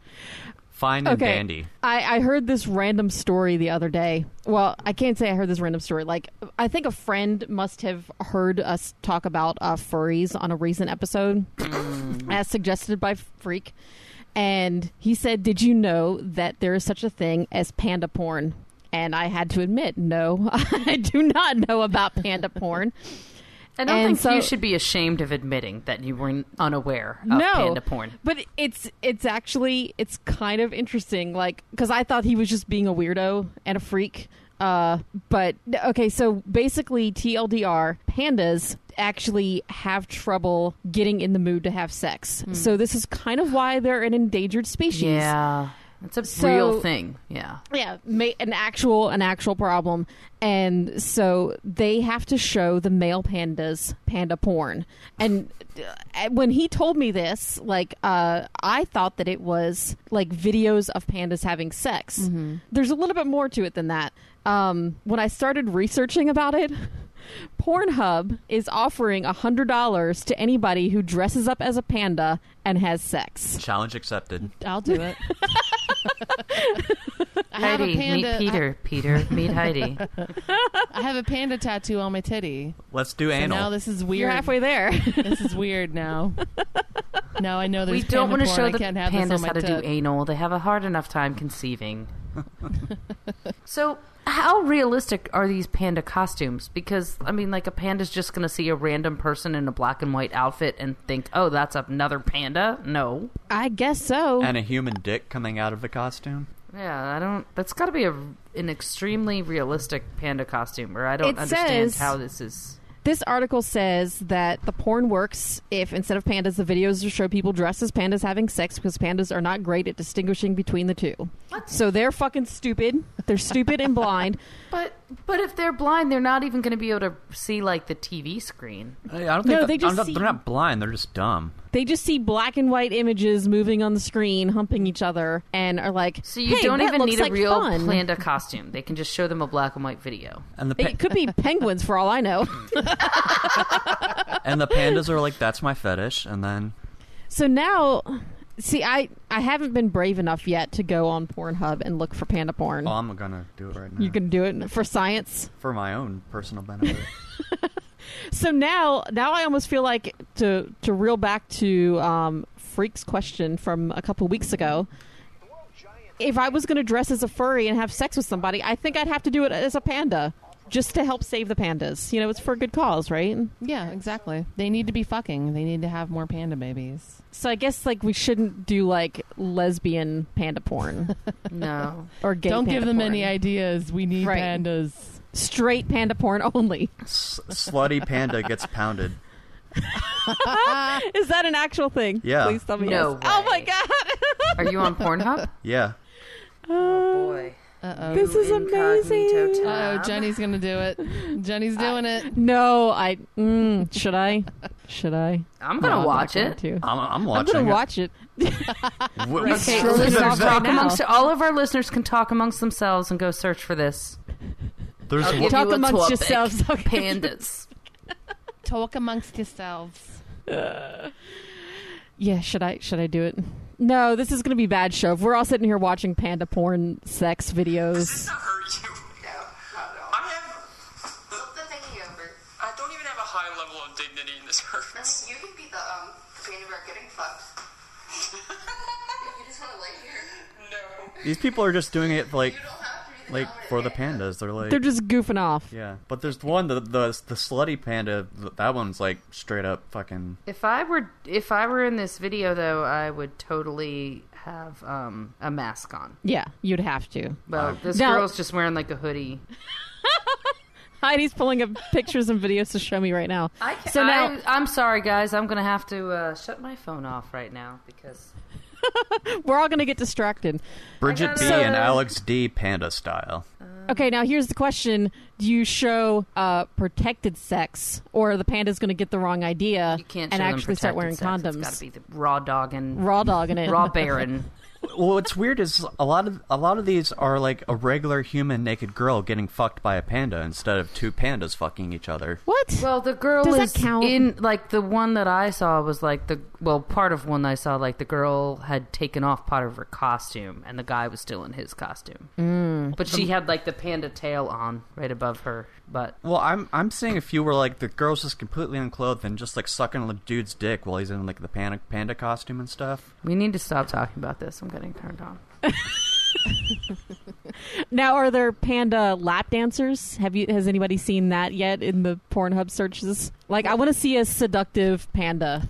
fine 0.74 1.06
and 1.06 1.14
Okay. 1.20 1.32
dandy. 1.36 1.66
I, 1.82 2.16
I 2.16 2.20
heard 2.20 2.46
this 2.46 2.66
random 2.66 3.08
story 3.08 3.56
the 3.56 3.70
other 3.70 3.88
day. 3.88 4.26
Well, 4.44 4.74
I 4.84 4.92
can't 4.92 5.16
say 5.16 5.30
I 5.30 5.34
heard 5.34 5.48
this 5.48 5.60
random 5.60 5.80
story. 5.80 6.04
Like, 6.04 6.28
I 6.58 6.68
think 6.68 6.84
a 6.84 6.90
friend 6.90 7.48
must 7.48 7.80
have 7.82 8.10
heard 8.20 8.60
us 8.60 8.92
talk 9.00 9.24
about 9.24 9.56
uh, 9.62 9.76
furries 9.76 10.36
on 10.38 10.50
a 10.50 10.56
recent 10.56 10.90
episode, 10.90 11.46
as 12.28 12.48
suggested 12.48 13.00
by 13.00 13.14
Freak. 13.14 13.72
And 14.36 14.90
he 14.98 15.14
said, 15.14 15.42
Did 15.42 15.62
you 15.62 15.72
know 15.74 16.18
that 16.20 16.58
there 16.60 16.74
is 16.74 16.84
such 16.84 17.04
a 17.04 17.10
thing 17.10 17.46
as 17.52 17.70
panda 17.70 18.08
porn? 18.08 18.52
And 18.92 19.14
I 19.14 19.26
had 19.26 19.48
to 19.50 19.60
admit, 19.60 19.96
no, 19.96 20.48
I 20.52 20.96
do 20.96 21.22
not 21.22 21.68
know 21.68 21.82
about 21.82 22.14
panda 22.14 22.48
porn. 22.48 22.92
I 23.78 23.84
don't 23.84 23.96
And 23.96 24.06
think 24.08 24.18
so- 24.20 24.32
you 24.34 24.42
should 24.42 24.60
be 24.60 24.74
ashamed 24.74 25.20
of 25.20 25.32
admitting 25.32 25.82
that 25.86 26.04
you 26.04 26.14
were 26.16 26.44
unaware 26.58 27.18
of 27.22 27.26
No. 27.28 27.52
panda 27.54 27.80
porn. 27.80 28.12
But 28.22 28.38
it's 28.56 28.90
it's 29.02 29.24
actually 29.24 29.94
it's 29.98 30.18
kind 30.24 30.60
of 30.60 30.72
interesting, 30.72 31.32
like 31.34 31.64
because 31.72 31.90
I 31.90 32.04
thought 32.04 32.24
he 32.24 32.36
was 32.36 32.48
just 32.48 32.68
being 32.68 32.86
a 32.86 32.94
weirdo 32.94 33.48
and 33.66 33.76
a 33.76 33.80
freak. 33.80 34.28
Uh, 34.60 34.98
but 35.28 35.56
okay, 35.86 36.08
so 36.08 36.34
basically, 36.50 37.10
TLDR, 37.10 37.98
pandas 38.08 38.76
actually 38.96 39.62
have 39.68 40.06
trouble 40.06 40.74
getting 40.92 41.20
in 41.20 41.32
the 41.32 41.40
mood 41.40 41.64
to 41.64 41.70
have 41.72 41.92
sex. 41.92 42.44
So 42.52 42.76
this 42.76 42.94
is 42.94 43.04
kind 43.06 43.40
of 43.40 43.52
why 43.52 43.80
they're 43.80 44.04
an 44.04 44.14
endangered 44.14 44.68
species. 44.68 45.02
Yeah, 45.02 45.70
it's 46.04 46.16
a 46.16 46.24
So- 46.24 46.48
real 46.48 46.80
thing. 46.80 47.16
Yeah. 47.28 47.58
yeah 47.72 47.96
ma- 48.06 48.34
an 48.40 48.52
actual 48.52 49.08
an 49.08 49.22
actual 49.22 49.56
problem 49.56 50.06
and 50.42 51.02
so 51.02 51.56
they 51.64 52.00
have 52.00 52.26
to 52.26 52.36
show 52.38 52.78
the 52.80 52.90
male 52.90 53.22
pandas 53.22 53.94
panda 54.06 54.36
porn 54.36 54.84
and 55.18 55.50
uh, 56.14 56.28
when 56.30 56.50
he 56.50 56.68
told 56.68 56.96
me 56.96 57.10
this 57.10 57.58
like 57.62 57.94
uh 58.02 58.46
i 58.62 58.84
thought 58.84 59.16
that 59.16 59.26
it 59.28 59.40
was 59.40 59.96
like 60.10 60.28
videos 60.28 60.90
of 60.90 61.06
pandas 61.06 61.42
having 61.42 61.72
sex 61.72 62.28
there's 62.70 62.90
a 62.90 62.94
little 62.94 63.14
bit 63.14 63.26
more 63.26 63.48
to 63.48 63.64
it 63.64 63.74
than 63.74 63.88
that 63.88 64.12
um 64.46 64.96
when 65.04 65.18
i 65.18 65.26
started 65.26 65.70
researching 65.70 66.28
about 66.28 66.54
it 66.54 66.70
Pornhub 67.60 68.38
is 68.48 68.68
offering 68.70 69.24
$100 69.24 70.24
to 70.24 70.38
anybody 70.38 70.88
who 70.90 71.02
dresses 71.02 71.48
up 71.48 71.60
as 71.60 71.76
a 71.76 71.82
panda 71.82 72.40
and 72.64 72.78
has 72.78 73.00
sex. 73.02 73.56
Challenge 73.58 73.94
accepted. 73.94 74.50
I'll 74.64 74.80
do 74.80 74.94
it. 75.00 75.16
I 77.52 77.60
have 77.60 77.80
Heidi, 77.80 77.92
a 77.92 77.96
panda. 77.96 78.32
meet 78.32 78.38
Peter. 78.38 78.76
Peter, 78.84 79.26
meet 79.30 79.50
Heidi. 79.52 79.96
I, 80.18 80.84
I 80.92 81.02
have 81.02 81.16
a 81.16 81.22
panda 81.22 81.56
tattoo 81.58 82.00
on 82.00 82.12
my 82.12 82.20
titty. 82.20 82.74
Let's 82.92 83.12
do 83.14 83.28
So 83.30 83.34
anal. 83.34 83.56
now 83.58 83.70
this 83.70 83.86
is 83.86 84.02
weird. 84.04 84.20
You're 84.20 84.30
halfway 84.30 84.58
there. 84.58 84.90
this 85.16 85.40
is 85.40 85.54
weird 85.54 85.94
now. 85.94 86.32
Now 87.40 87.58
I 87.58 87.66
know 87.68 87.84
there's 87.84 88.02
we 88.02 88.08
don't 88.08 88.30
want 88.30 88.42
to 88.42 88.48
show 88.48 88.66
I 88.66 88.70
the 88.70 88.78
can't 88.78 88.96
have 88.96 89.12
this 89.12 89.22
on 89.30 89.38
pandas 89.38 89.40
my 89.40 89.46
how 89.48 89.52
to 89.54 89.60
do 89.60 89.66
tit. 89.66 89.84
anal. 89.84 90.24
They 90.24 90.34
have 90.34 90.52
a 90.52 90.58
hard 90.60 90.84
enough 90.84 91.08
time 91.08 91.34
conceiving. 91.34 92.08
so, 93.64 93.98
how 94.26 94.60
realistic 94.60 95.28
are 95.32 95.46
these 95.48 95.66
panda 95.66 96.02
costumes? 96.02 96.68
Because 96.74 97.16
I 97.24 97.32
mean, 97.32 97.50
like 97.50 97.66
a 97.66 97.70
panda's 97.70 98.10
just 98.10 98.32
going 98.32 98.42
to 98.42 98.48
see 98.48 98.68
a 98.68 98.74
random 98.74 99.16
person 99.16 99.54
in 99.54 99.68
a 99.68 99.72
black 99.72 100.02
and 100.02 100.12
white 100.12 100.32
outfit 100.32 100.76
and 100.78 100.96
think, 101.06 101.28
"Oh, 101.32 101.48
that's 101.48 101.76
another 101.76 102.18
panda." 102.18 102.78
No. 102.84 103.30
I 103.50 103.68
guess 103.68 104.04
so. 104.04 104.42
and 104.42 104.56
a 104.56 104.60
human 104.62 104.94
dick 105.02 105.28
coming 105.28 105.58
out 105.58 105.72
of 105.72 105.80
the 105.80 105.88
costume. 105.88 106.46
Yeah, 106.74 107.14
I 107.16 107.18
don't. 107.18 107.46
That's 107.54 107.72
got 107.72 107.86
to 107.86 107.92
be 107.92 108.04
a, 108.04 108.12
an 108.56 108.68
extremely 108.68 109.42
realistic 109.42 110.02
panda 110.16 110.44
costume, 110.44 110.96
or 110.98 111.06
I 111.06 111.16
don't 111.16 111.28
It 111.36 111.38
understand 111.38 111.92
says- 111.92 112.00
how 112.00 112.16
this 112.16 112.40
is. 112.40 112.80
This 113.04 113.22
article 113.26 113.60
says 113.60 114.18
that 114.20 114.62
the 114.64 114.72
porn 114.72 115.10
works 115.10 115.60
if 115.70 115.92
instead 115.92 116.16
of 116.16 116.24
pandas, 116.24 116.56
the 116.56 116.64
videos 116.64 117.10
show 117.12 117.28
people 117.28 117.52
dressed 117.52 117.82
as 117.82 117.90
pandas 117.90 118.22
having 118.22 118.48
sex 118.48 118.76
because 118.76 118.96
pandas 118.96 119.34
are 119.34 119.42
not 119.42 119.62
great 119.62 119.86
at 119.86 119.96
distinguishing 119.96 120.54
between 120.54 120.86
the 120.86 120.94
two. 120.94 121.14
What? 121.50 121.68
So 121.68 121.90
they're 121.90 122.10
fucking 122.10 122.46
stupid. 122.46 123.04
They're 123.26 123.36
stupid 123.36 123.82
and 123.82 123.94
blind. 123.94 124.38
But 124.74 124.92
but 125.26 125.38
if 125.38 125.54
they're 125.54 125.72
blind, 125.72 126.10
they're 126.10 126.18
not 126.20 126.42
even 126.42 126.60
going 126.60 126.72
to 126.72 126.76
be 126.76 126.90
able 126.90 127.00
to 127.00 127.12
see 127.32 127.62
like 127.62 127.86
the 127.86 127.94
TV 127.94 128.42
screen. 128.42 128.96
I 129.12 129.18
don't 129.20 129.42
think 129.44 129.46
No, 129.46 129.60
that- 129.60 129.68
they 129.68 129.78
just 129.78 129.92
I'm 129.92 129.96
not- 129.96 130.06
see- 130.06 130.14
they're 130.14 130.22
not 130.24 130.44
blind. 130.44 130.82
They're 130.82 130.90
just 130.90 131.14
dumb. 131.14 131.52
They 131.70 131.84
just 131.84 132.04
see 132.04 132.18
black 132.18 132.56
and 132.56 132.70
white 132.70 132.92
images 132.92 133.46
moving 133.48 133.82
on 133.84 133.94
the 133.94 134.00
screen, 134.00 134.48
humping 134.48 134.86
each 134.88 135.00
other, 135.02 135.42
and 135.52 135.78
are 135.78 135.90
like, 135.92 136.20
So 136.24 136.40
you 136.40 136.56
"Hey, 136.56 136.62
don't 136.62 136.78
that 136.78 136.88
even 136.88 137.00
looks 137.02 137.18
need 137.18 137.20
a 137.28 137.30
real 137.32 137.60
fun." 137.60 137.86
panda 137.86 138.16
costume. 138.16 138.70
They 138.72 138.82
can 138.82 138.96
just 138.96 139.12
show 139.12 139.28
them 139.28 139.40
a 139.42 139.46
black 139.46 139.74
and 139.76 139.84
white 139.84 140.00
video. 140.02 140.42
And 140.58 140.70
the 140.70 140.74
pa- 140.74 140.88
It 140.88 140.98
could 140.98 141.12
be 141.12 141.26
penguins 141.36 141.84
for 141.84 141.96
all 141.96 142.08
I 142.08 142.20
know. 142.20 142.40
and 144.44 144.60
the 144.60 144.66
pandas 144.66 145.08
are 145.08 145.20
like, 145.20 145.38
that's 145.38 145.62
my 145.62 145.74
fetish. 145.74 146.26
And 146.26 146.42
then 146.44 146.72
So 147.28 147.46
now, 147.46 148.02
see, 148.58 148.82
I 148.84 149.08
I 149.30 149.40
haven't 149.40 149.72
been 149.72 149.88
brave 149.88 150.18
enough 150.18 150.46
yet 150.46 150.72
to 150.72 150.82
go 150.82 151.08
on 151.08 151.26
Pornhub 151.26 151.82
and 151.84 151.98
look 151.98 152.14
for 152.14 152.26
panda 152.26 152.52
porn. 152.52 152.86
oh, 152.86 152.92
I'm 152.92 153.14
gonna 153.16 153.46
do 153.56 153.70
it 153.70 153.76
right 153.76 153.92
now 153.92 154.00
you 154.04 154.10
can 154.10 154.28
do 154.28 154.44
it 154.44 154.70
for 154.70 154.84
science. 154.84 155.50
for 155.58 155.72
my 155.72 155.94
own 155.94 156.22
personal 156.30 156.62
benefit. 156.70 156.96
So 158.32 158.50
now, 158.50 159.02
now 159.12 159.32
I 159.32 159.44
almost 159.44 159.68
feel 159.68 159.82
like 159.82 160.14
to 160.36 160.72
to 160.82 160.92
reel 160.92 161.16
back 161.16 161.48
to 161.48 161.98
um, 162.00 162.46
Freak's 162.56 163.02
question 163.02 163.56
from 163.56 163.92
a 163.96 164.02
couple 164.02 164.28
weeks 164.28 164.52
ago. 164.52 164.86
If 166.20 166.38
I 166.38 166.48
was 166.48 166.64
going 166.64 166.76
to 166.76 166.84
dress 166.84 167.10
as 167.10 167.22
a 167.24 167.28
furry 167.28 167.66
and 167.66 167.76
have 167.76 167.92
sex 167.92 168.16
with 168.16 168.26
somebody, 168.26 168.62
I 168.62 168.76
think 168.76 168.96
I'd 168.96 169.08
have 169.08 169.22
to 169.24 169.30
do 169.30 169.44
it 169.44 169.50
as 169.52 169.74
a 169.74 169.80
panda, 169.80 170.32
just 170.74 170.94
to 170.96 171.04
help 171.04 171.22
save 171.22 171.46
the 171.46 171.54
pandas. 171.54 172.12
You 172.12 172.18
know, 172.20 172.28
it's 172.28 172.40
for 172.40 172.52
a 172.52 172.56
good 172.58 172.72
cause, 172.72 173.08
right? 173.08 173.38
Yeah, 173.60 173.90
exactly. 173.90 174.44
They 174.56 174.68
need 174.70 174.88
to 174.88 174.92
be 174.92 175.04
fucking. 175.04 175.54
They 175.54 175.62
need 175.62 175.82
to 175.82 175.88
have 175.88 176.10
more 176.10 176.26
panda 176.26 176.56
babies. 176.56 177.22
So 177.30 177.48
I 177.48 177.54
guess 177.54 177.86
like 177.86 178.02
we 178.02 178.12
shouldn't 178.12 178.66
do 178.66 178.84
like 178.84 179.24
lesbian 179.36 180.26
panda 180.34 180.60
porn 180.60 181.14
No. 181.52 182.08
or 182.24 182.34
gay. 182.34 182.48
Don't 182.50 182.64
give 182.68 182.84
them 182.84 182.96
porn. 182.96 183.06
any 183.12 183.24
ideas. 183.24 183.92
We 183.92 184.04
need 184.04 184.26
Right. 184.26 184.40
pandas. 184.42 184.92
Straight 185.32 185.88
panda 185.88 186.16
porn 186.16 186.42
only. 186.54 186.90
S- 187.02 187.38
slutty 187.50 188.04
panda 188.04 188.42
gets 188.42 188.66
pounded. 188.66 189.12
Is 191.14 191.28
that 191.28 191.42
an 191.44 191.54
actual 191.54 191.88
thing? 191.90 192.20
Yeah. 192.24 192.46
Please 192.46 192.64
tell 192.64 192.78
me 192.78 192.88
No 192.88 193.18
yes. 193.22 193.30
Oh 193.32 193.44
my 193.48 193.60
god. 193.60 194.58
Are 194.58 194.70
you 194.70 194.78
on 194.80 194.94
Pornhub? 194.96 195.48
Yeah. 195.62 195.92
Oh 196.68 197.26
boy. 197.32 197.54
Uh 197.84 197.94
oh. 197.98 198.14
This 198.14 198.34
is 198.34 198.50
amazing. 198.50 199.30
Oh, 199.66 200.00
Jenny's 200.06 200.38
gonna 200.38 200.58
do 200.58 200.78
it. 200.78 200.98
Jenny's 201.42 201.76
doing 201.86 202.06
it. 202.06 202.34
No, 202.34 202.90
I 202.90 203.18
mm, 203.36 203.92
should 203.92 204.14
I? 204.14 204.44
Should 204.88 205.12
I? 205.12 205.42
I'm 205.60 205.80
gonna 205.80 205.98
I'm 205.98 206.04
watch 206.04 206.34
it. 206.34 206.56
to. 206.58 206.76
I'm, 206.82 206.98
I'm 206.98 207.28
I'm 207.28 207.44
gonna 207.44 207.60
it. 207.60 207.64
watch 207.70 207.98
it. 207.98 208.10
W- 208.38 208.52
Okay, 209.54 209.80
Sure, 209.80 209.92
listeners, 209.92 210.14
it's 210.14 210.16
right 210.20 210.38
talk 210.38 210.66
amongst 210.66 211.00
all 211.02 211.28
of 211.28 211.42
our 211.42 211.52
listeners 211.52 211.90
can 211.90 212.02
talk 212.02 212.30
amongst 212.30 212.60
themselves 212.60 213.10
and 213.10 213.20
go 213.20 213.30
search 213.30 213.62
for 213.62 213.74
this. 213.74 214.18
There's 215.10 215.26
I'll 215.26 215.32
one- 215.32 215.42
give 215.42 215.50
Talk 215.50 215.66
you 215.66 215.72
a 215.72 215.74
amongst 215.76 215.96
topic. 215.98 216.10
yourselves. 216.20 216.62
Okay. 216.70 217.12
Pandas. 217.14 217.66
Talk 218.64 218.94
amongst 218.94 219.36
yourselves. 219.36 220.22
Yeah, 222.16 222.40
should 222.40 222.62
I? 222.62 222.78
Should 222.80 223.00
I 223.00 223.08
do 223.08 223.24
it? 223.24 223.36
No, 223.78 224.16
this 224.16 224.30
is 224.32 224.42
gonna 224.42 224.56
be 224.56 224.64
a 224.64 224.68
bad 224.68 224.94
show. 224.94 225.12
If 225.14 225.20
we're 225.20 225.34
all 225.34 225.44
sitting 225.44 225.66
here 225.66 225.78
watching 225.78 226.14
panda 226.14 226.46
porn 226.46 227.00
sex 227.04 227.52
videos. 227.52 227.94
This 227.94 228.26
doesn't 228.26 228.34
hurt 228.34 228.82
you. 228.82 228.88
No, 229.22 229.30
not 229.74 229.90
at 229.90 230.02
all. 230.02 230.10
I 230.12 230.28
have. 230.30 230.46
The 231.30 231.62
thingy 231.62 232.00
over. 232.06 232.30
I 232.62 232.72
don't 232.76 232.92
even 232.92 233.06
have 233.06 233.18
a 233.18 233.26
high 233.26 233.50
level 233.58 233.76
of 233.90 233.96
dignity 233.96 234.32
in 234.40 234.46
this 234.46 234.60
Then 234.60 234.80
hurts. 234.94 235.28
you 235.28 235.36
can 235.36 235.50
be 235.56 235.68
the 235.70 235.78
um 235.78 236.10
panda 236.44 236.66
bear 236.68 236.78
getting 236.86 237.08
fucked. 237.08 237.60
you 238.32 239.44
just 239.46 239.60
want 239.60 239.72
to 239.72 239.80
lay 239.80 239.94
here, 240.02 240.70
No. 240.70 241.22
These 241.24 241.38
people 241.38 241.64
are 241.64 241.72
just 241.72 241.92
doing 241.92 242.12
it 242.12 242.32
like 242.32 242.54
you 243.28 243.32
don't 243.32 243.32
have 243.32 243.32
to. 243.32 243.32
be 243.32 243.38
like 243.38 243.68
for 243.68 243.82
the 243.82 243.90
pandas. 243.90 244.38
They're 244.38 244.52
like 244.52 244.70
They're 244.70 244.78
just 244.78 245.06
goofing 245.08 245.38
off. 245.38 245.72
yeah. 245.72 245.96
But 246.08 246.20
there's 246.22 246.42
one 246.42 246.66
the 246.68 246.80
the 246.80 247.20
the 247.26 247.34
slutty 247.34 247.80
panda. 247.80 248.26
That 248.56 248.74
one's 248.74 249.00
like 249.00 249.18
straight 249.30 249.64
up 249.64 249.82
fucking. 249.90 250.38
If 250.46 250.64
I 250.64 250.84
were 250.84 251.10
if 251.26 251.50
I 251.52 251.66
were 251.66 251.84
in 251.84 251.96
this 251.96 252.18
video 252.18 252.54
though, 252.54 252.84
I 252.84 253.10
would 253.10 253.38
totally 253.38 254.24
have 254.32 254.82
um, 254.84 255.34
a 255.40 255.50
mask 255.50 255.94
on. 255.94 256.16
Yeah, 256.22 256.44
you'd 256.62 256.80
have 256.80 257.08
to. 257.10 257.30
Well, 257.48 257.68
Uh, 257.68 257.76
this 257.82 257.96
Now- 257.96 258.14
girl's 258.16 258.36
just 258.36 258.52
wearing 258.52 258.74
like 258.74 258.90
a 258.90 258.96
hoodie. 258.96 259.40
Heidi's 261.02 261.34
pulling 261.34 261.60
up 261.60 261.68
pictures 261.92 262.30
and 262.30 262.40
videos 262.40 262.70
to 262.72 262.78
show 262.78 262.98
me 262.98 263.12
right 263.12 263.28
now. 263.28 263.50
I 263.60 263.76
So 263.90 264.02
now- 264.02 264.38
I, 264.46 264.56
am 264.56 264.66
sorry, 264.66 265.02
guys. 265.02 265.34
I'm 265.34 265.46
gonna 265.46 265.62
have 265.62 265.84
to 265.86 266.10
uh, 266.10 266.34
shut 266.34 266.62
my 266.62 266.76
phone 266.76 267.04
off 267.04 267.34
right 267.34 267.52
now 267.52 267.80
because 267.86 268.32
We're 269.44 269.58
all 269.58 269.68
gonna 269.68 269.84
get 269.84 269.96
distracted. 269.96 270.60
Bridget 271.00 271.28
gotta- 271.36 271.40
B 271.40 271.46
and 271.52 271.74
Alex 271.76 272.20
D 272.20 272.48
panda 272.48 272.90
style. 272.90 273.44
Okay, 273.90 274.08
now 274.08 274.24
here's 274.24 274.46
the 274.46 274.54
question: 274.54 275.12
Do 275.38 275.52
you 275.52 275.64
show 275.64 276.24
uh, 276.36 276.64
protected 276.64 277.36
sex, 277.36 278.00
or 278.12 278.32
are 278.32 278.36
the 278.38 278.44
panda's 278.44 278.78
going 278.78 278.88
to 278.88 278.94
get 278.94 279.10
the 279.10 279.18
wrong 279.18 279.44
idea 279.44 279.96
you 279.98 280.04
can't 280.04 280.32
and 280.32 280.40
show 280.40 280.44
them 280.46 280.54
actually 280.54 280.74
start 280.76 280.94
wearing 280.94 281.14
protected 281.16 281.52
sex. 281.52 281.56
condoms? 281.56 281.58
It's 281.60 281.68
got 281.68 281.74
to 281.74 281.80
be 281.80 281.90
the 281.90 282.18
raw 282.18 282.38
dog 282.38 282.72
and 282.72 283.04
Raw 283.04 283.24
dogging 283.24 283.58
it. 283.58 283.68
raw 283.70 283.88
baron. 283.88 284.36
Well, 284.36 284.44
what's 284.96 285.36
weird 285.36 285.60
is 285.60 285.84
a 285.98 286.04
lot 286.04 286.26
of 286.26 286.42
a 286.50 286.56
lot 286.56 286.78
of 286.78 286.86
these 286.86 287.12
are 287.12 287.38
like 287.38 287.62
a 287.68 287.76
regular 287.76 288.22
human 288.22 288.64
naked 288.64 288.94
girl 288.94 289.22
getting 289.22 289.48
fucked 289.48 289.82
by 289.82 289.96
a 289.96 290.02
panda 290.02 290.40
instead 290.40 290.78
of 290.78 290.92
two 290.94 291.12
pandas 291.12 291.56
fucking 291.56 291.92
each 291.92 292.08
other. 292.08 292.40
What? 292.44 292.80
Well, 292.82 293.00
the 293.00 293.14
girl 293.14 293.44
Does 293.44 293.56
that 293.56 293.62
is 293.62 293.72
count? 293.72 294.04
in 294.04 294.36
like 294.38 294.70
the 294.70 294.80
one 294.80 295.14
that 295.14 295.26
I 295.26 295.50
saw 295.50 295.80
was 295.82 296.02
like 296.02 296.26
the 296.26 296.40
well 296.60 296.80
part 296.80 297.12
of 297.12 297.26
one 297.26 297.44
I 297.44 297.54
saw 297.54 297.76
like 297.76 297.98
the 297.98 298.04
girl 298.04 298.56
had 298.56 298.92
taken 298.92 299.24
off 299.24 299.46
part 299.46 299.66
of 299.66 299.76
her 299.76 299.84
costume 299.84 300.64
and 300.66 300.78
the 300.78 300.82
guy 300.82 301.08
was 301.08 301.20
still 301.20 301.44
in 301.44 301.52
his 301.52 301.74
costume, 301.74 302.28
mm. 302.38 302.96
but 302.96 303.08
she 303.08 303.26
had 303.26 303.48
like 303.48 303.64
the 303.64 303.72
panda 303.72 304.08
tail 304.08 304.46
on 304.46 304.82
right 304.96 305.10
above 305.10 305.40
her 305.40 305.68
butt. 305.88 306.16
Well, 306.22 306.38
I'm 306.38 306.68
I'm 306.72 306.90
seeing 306.90 307.16
a 307.16 307.20
few 307.20 307.42
where 307.42 307.54
like 307.54 307.78
the 307.78 307.88
girl's 307.88 308.22
just 308.22 308.38
completely 308.38 308.78
unclothed 308.78 309.24
and 309.24 309.38
just 309.38 309.56
like 309.56 309.68
sucking 309.68 310.00
on 310.00 310.08
the 310.08 310.14
dude's 310.14 310.54
dick 310.54 310.86
while 310.86 310.98
he's 310.98 311.10
in 311.10 311.26
like 311.26 311.40
the 311.40 311.48
panda 311.48 311.80
panda 311.90 312.14
costume 312.14 312.60
and 312.60 312.68
stuff. 312.68 313.14
We 313.22 313.34
need 313.34 313.52
to 313.52 313.58
stop 313.58 313.88
talking 313.88 314.22
about 314.22 314.40
this. 314.40 314.60
I'm 314.62 314.68
getting 314.74 314.94
turned 314.94 315.20
on. 315.20 315.38
Now, 317.90 318.16
are 318.16 318.30
there 318.30 318.50
panda 318.52 319.14
lap 319.14 319.50
dancers? 319.50 320.16
Have 320.16 320.34
you? 320.34 320.46
Has 320.48 320.66
anybody 320.66 320.96
seen 320.96 321.28
that 321.28 321.54
yet 321.54 321.82
in 321.82 322.02
the 322.02 322.18
Pornhub 322.30 322.70
searches? 322.70 323.30
Like, 323.48 323.66
I 323.66 323.74
want 323.74 323.88
to 323.88 323.94
see 323.98 324.16
a 324.16 324.24
seductive 324.24 325.10
panda 325.12 325.68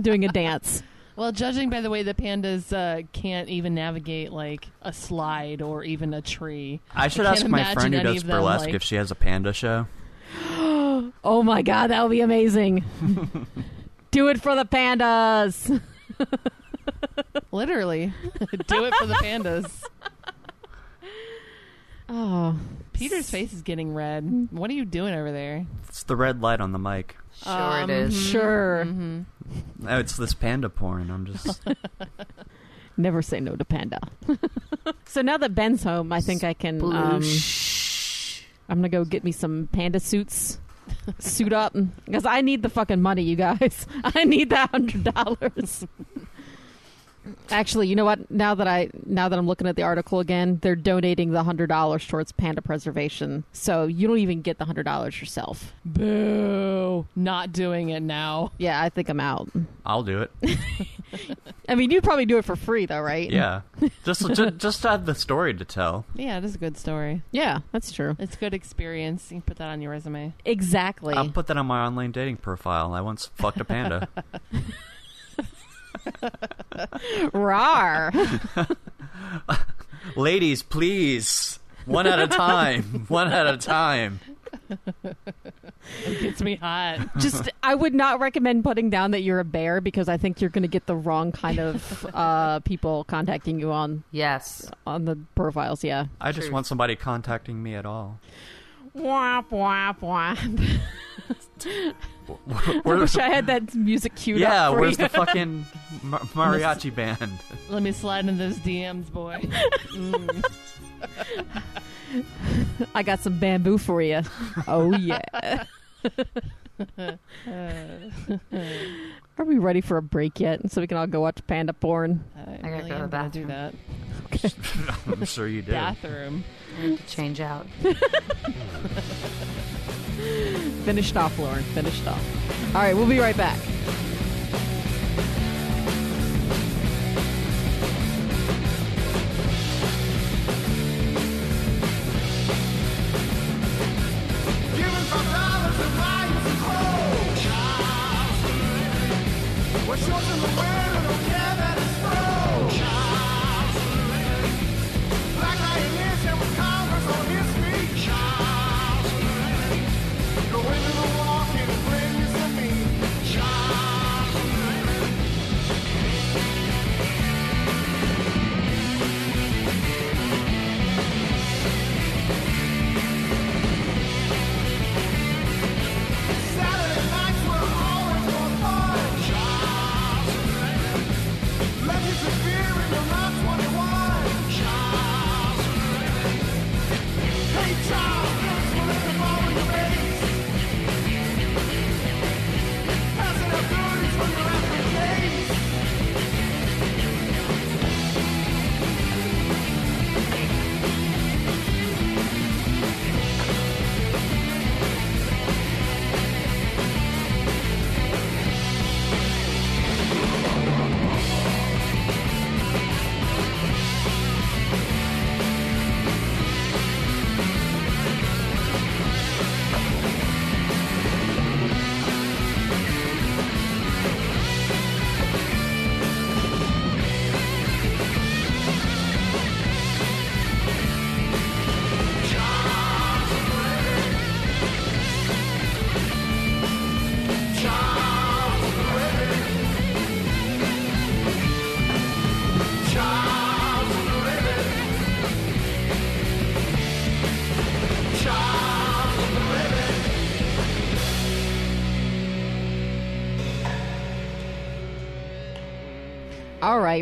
doing 0.00 0.24
a 0.24 0.28
dance. 0.28 0.82
Well, 1.16 1.32
judging 1.32 1.70
by 1.70 1.80
the 1.80 1.88
way 1.88 2.02
the 2.02 2.12
pandas 2.12 2.74
uh, 2.74 3.06
can't 3.14 3.48
even 3.48 3.74
navigate 3.74 4.32
like 4.32 4.66
a 4.82 4.92
slide 4.92 5.62
or 5.62 5.82
even 5.82 6.12
a 6.12 6.20
tree. 6.20 6.82
I 6.94 7.08
should 7.08 7.24
can't 7.24 7.38
ask 7.38 7.46
my 7.46 7.60
imagine 7.60 7.74
friend 7.80 7.94
who 7.94 8.00
any 8.00 8.12
does 8.12 8.22
of 8.22 8.26
them, 8.28 8.36
burlesque 8.36 8.66
like- 8.66 8.74
if 8.74 8.82
she 8.82 8.96
has 8.96 9.10
a 9.10 9.14
panda 9.14 9.54
show. 9.54 9.86
Oh 11.24 11.42
my 11.42 11.62
god, 11.62 11.86
that 11.86 12.02
would 12.02 12.10
be 12.10 12.20
amazing. 12.20 12.84
Do 14.10 14.28
it 14.28 14.42
for 14.42 14.54
the 14.54 14.66
pandas. 14.66 15.80
Literally, 17.52 18.12
do 18.66 18.84
it 18.84 18.94
for 18.94 19.06
the 19.06 19.14
pandas. 19.14 19.70
Oh, 22.08 22.56
Peter's 22.92 23.28
face 23.28 23.52
is 23.52 23.62
getting 23.62 23.92
red. 23.92 24.48
What 24.52 24.70
are 24.70 24.74
you 24.74 24.84
doing 24.84 25.12
over 25.12 25.32
there? 25.32 25.66
It's 25.88 26.04
the 26.04 26.14
red 26.16 26.40
light 26.40 26.60
on 26.60 26.72
the 26.72 26.78
mic. 26.78 27.16
Sure, 27.42 27.52
Um, 27.52 27.90
it 27.90 27.92
is. 28.08 28.16
sure. 28.16 28.84
hmm 28.84 29.20
Oh, 29.86 29.98
it's 29.98 30.16
this 30.16 30.32
panda 30.34 30.68
porn. 30.68 31.10
I'm 31.10 31.26
just 31.26 31.60
Never 32.96 33.22
say 33.22 33.40
no 33.40 33.54
to 33.56 33.64
panda. 33.64 34.00
so 35.04 35.20
now 35.20 35.36
that 35.36 35.54
Ben's 35.54 35.82
home, 35.84 36.12
I 36.12 36.20
think 36.20 36.44
I 36.44 36.54
can. 36.54 36.80
Um, 36.82 37.22
I'm 38.68 38.78
gonna 38.78 38.88
go 38.88 39.04
get 39.04 39.22
me 39.22 39.32
some 39.32 39.68
panda 39.72 40.00
suits. 40.00 40.58
Suit 41.18 41.52
up 41.52 41.76
because 42.06 42.24
I 42.24 42.40
need 42.40 42.62
the 42.62 42.68
fucking 42.70 43.02
money, 43.02 43.22
you 43.22 43.36
guys. 43.36 43.86
I 44.02 44.24
need 44.24 44.50
that 44.50 44.70
hundred 44.70 45.04
dollars. 45.04 45.86
Actually, 47.50 47.88
you 47.88 47.96
know 47.96 48.04
what? 48.04 48.30
Now 48.30 48.54
that 48.54 48.66
I 48.66 48.90
now 49.04 49.28
that 49.28 49.38
I'm 49.38 49.46
looking 49.46 49.66
at 49.66 49.76
the 49.76 49.82
article 49.82 50.20
again, 50.20 50.58
they're 50.62 50.76
donating 50.76 51.32
the 51.32 51.42
hundred 51.42 51.68
dollars 51.68 52.06
towards 52.06 52.32
panda 52.32 52.62
preservation. 52.62 53.44
So 53.52 53.86
you 53.86 54.08
don't 54.08 54.18
even 54.18 54.42
get 54.42 54.58
the 54.58 54.64
hundred 54.64 54.84
dollars 54.84 55.20
yourself. 55.20 55.72
Boo! 55.84 57.06
Not 57.14 57.52
doing 57.52 57.90
it 57.90 58.00
now. 58.00 58.52
Yeah, 58.58 58.80
I 58.80 58.88
think 58.88 59.08
I'm 59.08 59.20
out. 59.20 59.48
I'll 59.84 60.02
do 60.02 60.22
it. 60.22 60.30
I 61.68 61.74
mean, 61.74 61.90
you'd 61.90 62.04
probably 62.04 62.26
do 62.26 62.38
it 62.38 62.44
for 62.44 62.56
free, 62.56 62.86
though, 62.86 63.00
right? 63.00 63.30
Yeah, 63.30 63.62
just 64.04 64.26
just, 64.34 64.56
just 64.58 64.82
to 64.82 64.90
have 64.90 65.06
the 65.06 65.14
story 65.14 65.54
to 65.54 65.64
tell. 65.64 66.04
Yeah, 66.14 66.38
it 66.38 66.44
is 66.44 66.54
a 66.54 66.58
good 66.58 66.76
story. 66.76 67.22
Yeah, 67.30 67.60
that's 67.72 67.92
true. 67.92 68.16
It's 68.18 68.36
good 68.36 68.54
experience. 68.54 69.30
You 69.30 69.36
can 69.36 69.42
put 69.42 69.58
that 69.58 69.68
on 69.68 69.80
your 69.80 69.92
resume. 69.92 70.34
Exactly. 70.44 71.14
I'll 71.14 71.30
put 71.30 71.46
that 71.48 71.56
on 71.56 71.66
my 71.66 71.84
online 71.86 72.12
dating 72.12 72.38
profile. 72.38 72.92
I 72.92 73.00
once 73.00 73.30
fucked 73.34 73.60
a 73.60 73.64
panda. 73.64 74.08
Rar. 77.32 78.12
Ladies, 80.16 80.62
please, 80.62 81.58
one 81.84 82.06
at 82.06 82.20
a 82.20 82.28
time. 82.28 83.04
One 83.08 83.32
at 83.32 83.46
a 83.46 83.56
time. 83.56 84.20
It 86.04 86.20
gets 86.20 86.42
me 86.42 86.56
hot. 86.56 87.16
Just, 87.18 87.48
I 87.62 87.74
would 87.74 87.94
not 87.94 88.20
recommend 88.20 88.64
putting 88.64 88.90
down 88.90 89.12
that 89.12 89.22
you're 89.22 89.40
a 89.40 89.44
bear 89.44 89.80
because 89.80 90.08
I 90.08 90.16
think 90.16 90.40
you're 90.40 90.50
going 90.50 90.62
to 90.62 90.68
get 90.68 90.86
the 90.86 90.96
wrong 90.96 91.32
kind 91.32 91.58
of 91.60 92.06
uh, 92.14 92.60
people 92.60 93.04
contacting 93.04 93.58
you 93.60 93.72
on 93.72 94.02
Yes. 94.10 94.68
on 94.86 95.04
the 95.04 95.16
profiles. 95.34 95.84
Yeah. 95.84 96.06
I 96.20 96.32
just 96.32 96.46
Truth. 96.46 96.52
want 96.52 96.66
somebody 96.66 96.96
contacting 96.96 97.62
me 97.62 97.74
at 97.74 97.86
all. 97.86 98.18
Womp 98.96 99.50
womp 99.50 100.00
womp. 100.00 101.94
I 102.50 102.80
Where- 102.82 102.96
wish 102.98 103.16
I 103.16 103.28
had 103.28 103.46
that 103.48 103.74
music 103.74 104.14
queued 104.14 104.40
yeah, 104.40 104.68
up 104.68 104.74
for 104.74 104.80
where's 104.80 104.98
you. 104.98 105.04
the 105.04 105.08
fucking 105.20 105.66
ma- 106.02 106.18
mariachi 106.18 106.94
band? 106.94 107.32
Let 107.68 107.82
me 107.82 107.92
slide 107.92 108.26
into 108.26 108.34
those 108.44 108.56
DMs, 108.58 109.10
boy. 109.12 109.40
Mm. 109.92 110.44
I 112.94 113.02
got 113.02 113.20
some 113.20 113.38
bamboo 113.38 113.78
for 113.78 114.00
you. 114.02 114.22
Oh 114.66 114.92
yeah. 114.96 115.64
Are 119.38 119.44
we 119.44 119.58
ready 119.58 119.80
for 119.80 119.96
a 119.98 120.02
break 120.02 120.40
yet? 120.40 120.70
So 120.70 120.80
we 120.80 120.86
can 120.86 120.96
all 120.96 121.06
go 121.06 121.20
watch 121.20 121.44
panda 121.46 121.72
porn. 121.72 122.24
I, 122.36 122.56
gotta 122.56 122.68
really 122.68 122.88
go 122.90 122.96
to 122.98 123.02
the 123.02 123.08
gonna 123.08 123.28
do 123.30 123.46
bathroom. 123.46 123.74
that. 124.32 124.54
I'm 125.06 125.24
sure 125.24 125.46
you 125.48 125.62
did. 125.62 125.72
Bathroom. 125.72 126.44
I 126.78 126.86
need 126.86 126.98
to 126.98 127.06
change 127.06 127.40
out. 127.40 127.66
Finished 130.84 131.16
off, 131.16 131.38
Lauren. 131.38 131.62
Finished 131.62 132.06
off. 132.06 132.74
All 132.74 132.82
right, 132.82 132.94
we'll 132.94 133.08
be 133.08 133.18
right 133.18 133.36
back. 133.36 133.58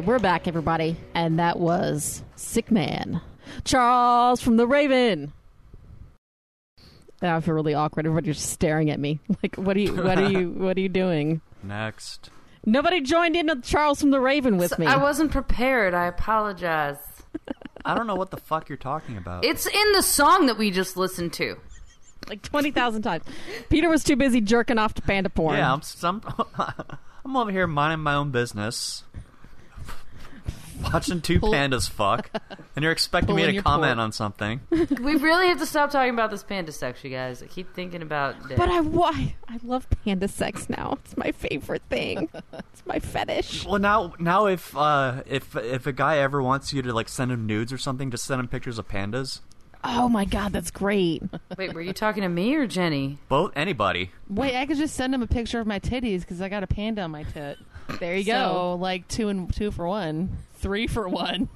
We're 0.04 0.18
back, 0.18 0.46
everybody. 0.46 0.96
And 1.14 1.38
that 1.38 1.58
was 1.58 2.22
Sick 2.36 2.70
Man. 2.70 3.20
Charles 3.64 4.40
from 4.40 4.56
The 4.56 4.66
Raven. 4.66 5.32
Now 7.22 7.36
I 7.36 7.40
feel 7.40 7.54
really 7.54 7.74
awkward. 7.74 8.06
Everybody's 8.06 8.36
just 8.36 8.50
staring 8.50 8.90
at 8.90 9.00
me. 9.00 9.20
Like, 9.42 9.56
what 9.56 9.76
are 9.76 9.80
you, 9.80 9.94
what 9.94 10.18
are 10.18 10.30
you, 10.30 10.50
what 10.56 10.76
are 10.76 10.80
you 10.80 10.88
doing? 10.88 11.40
Next. 11.62 12.30
Nobody 12.66 13.00
joined 13.00 13.36
in 13.36 13.46
with 13.46 13.62
Charles 13.62 14.00
from 14.00 14.10
The 14.10 14.20
Raven 14.20 14.56
with 14.56 14.78
me. 14.78 14.86
I 14.86 14.96
wasn't 14.96 15.30
prepared. 15.32 15.92
I 15.94 16.06
apologize. 16.06 16.96
I 17.84 17.94
don't 17.94 18.06
know 18.06 18.14
what 18.14 18.30
the 18.30 18.38
fuck 18.38 18.68
you're 18.70 18.78
talking 18.78 19.16
about. 19.18 19.44
It's 19.44 19.66
in 19.66 19.92
the 19.92 20.02
song 20.02 20.46
that 20.46 20.56
we 20.56 20.70
just 20.70 20.96
listened 20.96 21.34
to. 21.34 21.56
like 22.28 22.40
20,000 22.42 23.02
times. 23.02 23.24
Peter 23.68 23.88
was 23.90 24.02
too 24.02 24.16
busy 24.16 24.40
jerking 24.40 24.78
off 24.78 24.94
to 24.94 25.02
panda 25.02 25.28
porn. 25.28 25.56
yeah, 25.58 25.70
I'm, 25.72 25.82
some, 25.82 26.22
I'm 27.24 27.36
over 27.36 27.50
here 27.50 27.66
minding 27.66 28.00
my 28.00 28.14
own 28.14 28.30
business, 28.30 29.04
watching 30.92 31.20
two 31.20 31.40
Pull- 31.40 31.52
pandas 31.52 31.88
fuck, 31.88 32.30
and 32.76 32.82
you're 32.82 32.92
expecting 32.92 33.34
me 33.36 33.42
Pulling 33.42 33.50
to 33.50 33.54
your 33.54 33.62
comment 33.62 33.96
pork. 33.96 34.04
on 34.04 34.12
something. 34.12 34.60
We 34.70 35.16
really 35.16 35.48
have 35.48 35.58
to 35.58 35.66
stop 35.66 35.90
talking 35.90 36.12
about 36.14 36.30
this 36.30 36.42
panda 36.42 36.72
sex, 36.72 37.02
you 37.04 37.10
guys. 37.10 37.42
I 37.42 37.46
keep 37.46 37.74
thinking 37.74 38.02
about 38.02 38.36
it. 38.50 38.56
But 38.56 38.68
I, 38.68 38.80
why? 38.80 39.34
I 39.48 39.58
love 39.62 39.86
panda 40.04 40.28
sex 40.28 40.68
now. 40.68 40.98
It's 41.04 41.16
my 41.16 41.32
favorite 41.32 41.82
thing. 41.88 42.28
It's 42.52 42.86
my 42.86 42.98
fetish. 42.98 43.66
Well, 43.66 43.78
now, 43.80 44.14
now 44.18 44.46
if 44.46 44.76
uh, 44.76 45.22
if 45.26 45.56
if 45.56 45.86
a 45.86 45.92
guy 45.92 46.18
ever 46.18 46.42
wants 46.42 46.72
you 46.72 46.82
to 46.82 46.92
like 46.92 47.08
send 47.08 47.30
him 47.32 47.46
nudes 47.46 47.72
or 47.72 47.78
something, 47.78 48.10
just 48.10 48.24
send 48.24 48.40
him 48.40 48.48
pictures 48.48 48.78
of 48.78 48.88
pandas. 48.88 49.40
Oh 49.86 50.08
my 50.08 50.24
god, 50.24 50.52
that's 50.54 50.70
great. 50.70 51.22
Wait, 51.58 51.74
were 51.74 51.82
you 51.82 51.92
talking 51.92 52.22
to 52.22 52.28
me 52.30 52.54
or 52.54 52.66
Jenny? 52.66 53.18
Both 53.28 53.52
anybody. 53.54 54.10
Wait, 54.30 54.56
I 54.56 54.64
could 54.64 54.78
just 54.78 54.94
send 54.94 55.14
him 55.14 55.20
a 55.22 55.26
picture 55.26 55.60
of 55.60 55.66
my 55.66 55.78
titties 55.78 56.20
because 56.20 56.40
I 56.40 56.48
got 56.48 56.62
a 56.62 56.66
panda 56.66 57.02
on 57.02 57.10
my 57.10 57.24
tit. 57.24 57.58
There 58.00 58.16
you 58.16 58.24
So, 58.24 58.32
go. 58.32 58.74
like 58.76 59.06
two 59.08 59.28
and 59.28 59.52
two 59.52 59.70
for 59.70 59.86
one, 59.86 60.38
three 60.64 60.86
for 60.86 61.06
one. 61.06 61.48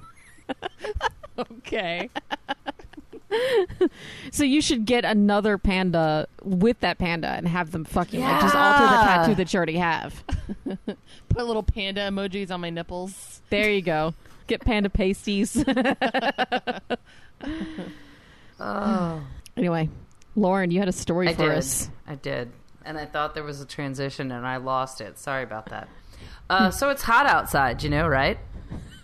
okay. 1.39 2.09
So 4.31 4.43
you 4.43 4.61
should 4.61 4.85
get 4.85 5.03
another 5.03 5.57
panda 5.57 6.27
with 6.43 6.79
that 6.81 6.97
panda 6.99 7.27
and 7.29 7.47
have 7.47 7.71
them 7.71 7.85
fucking 7.85 8.19
like 8.21 8.39
just 8.41 8.55
alter 8.55 8.85
the 8.85 8.91
Yeah. 8.91 9.03
tattoo 9.03 9.35
that 9.35 9.51
you 9.53 9.57
already 9.57 9.77
have. 9.77 10.23
Put 11.29 11.47
little 11.47 11.63
panda 11.63 12.01
emojis 12.01 12.51
on 12.51 12.61
my 12.61 12.69
nipples. 12.69 13.41
There 13.49 13.69
you 13.71 13.81
go. 13.81 14.13
Get 14.47 14.61
panda 14.61 14.89
pasties. 14.91 15.63
Oh, 18.59 19.21
anyway, 19.55 19.89
Lauren, 20.35 20.69
you 20.71 20.79
had 20.79 20.89
a 20.89 20.93
story 20.93 21.29
I 21.29 21.33
for 21.33 21.43
did. 21.43 21.57
us. 21.57 21.89
I 22.05 22.15
did. 22.15 22.51
And 22.83 22.97
I 22.97 23.05
thought 23.05 23.33
there 23.33 23.43
was 23.43 23.61
a 23.61 23.65
transition 23.65 24.31
and 24.31 24.45
I 24.45 24.57
lost 24.57 24.99
it. 24.99 25.17
Sorry 25.17 25.43
about 25.43 25.67
that. 25.69 25.87
Uh, 26.49 26.69
so 26.71 26.89
it's 26.89 27.01
hot 27.03 27.25
outside, 27.25 27.83
you 27.83 27.89
know, 27.89 28.05
right? 28.07 28.37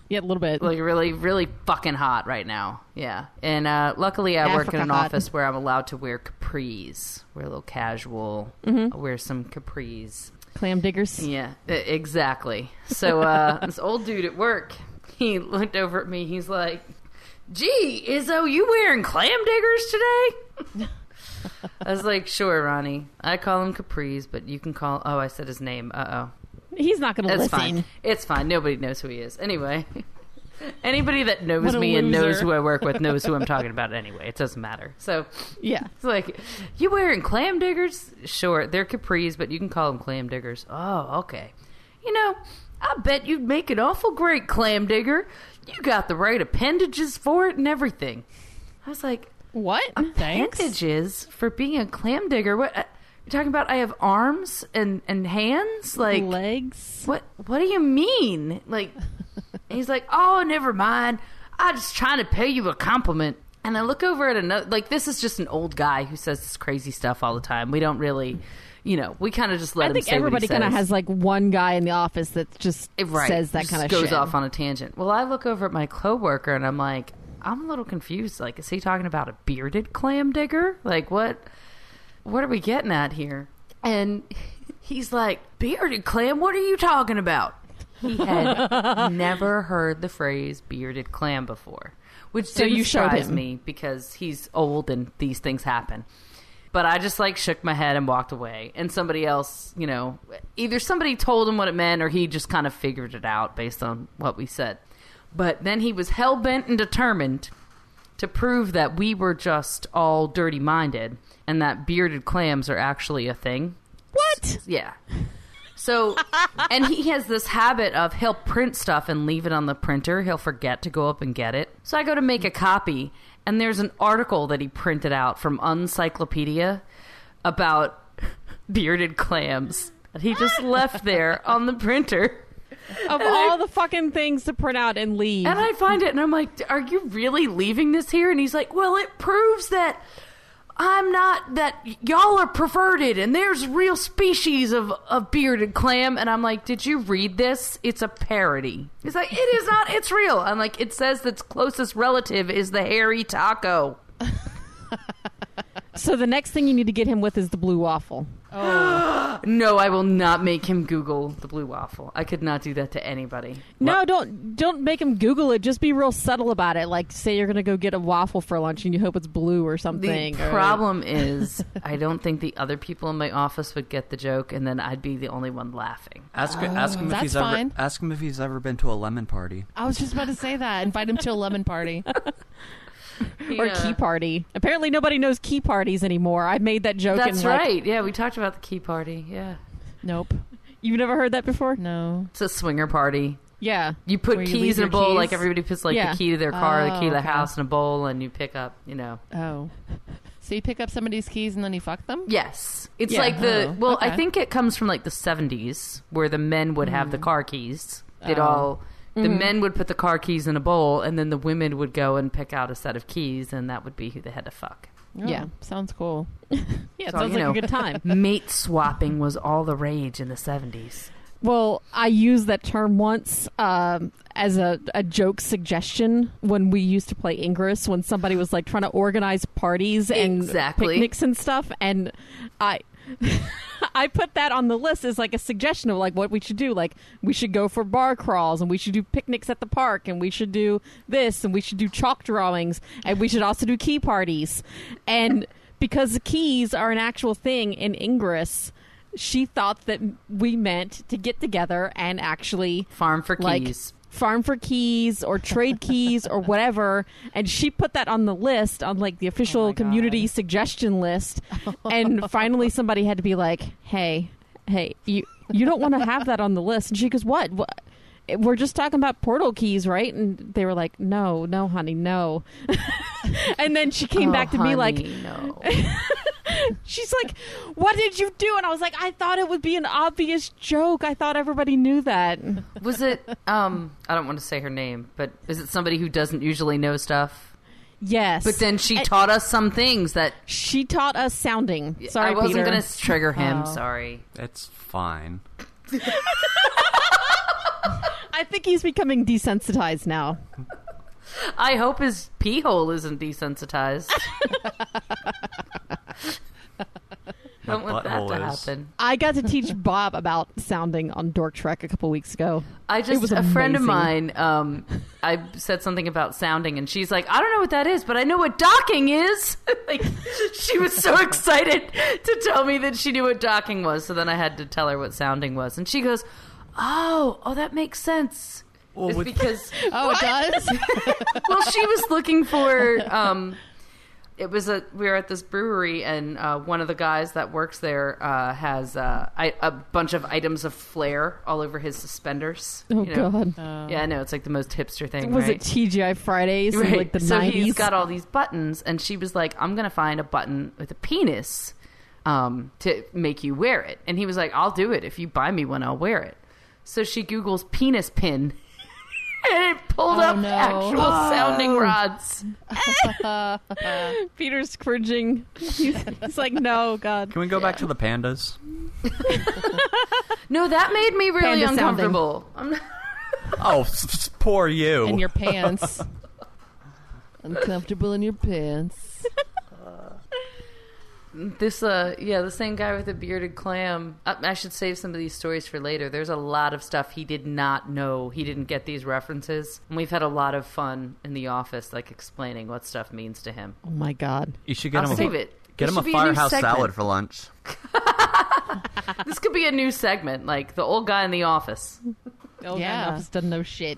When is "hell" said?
106.10-106.36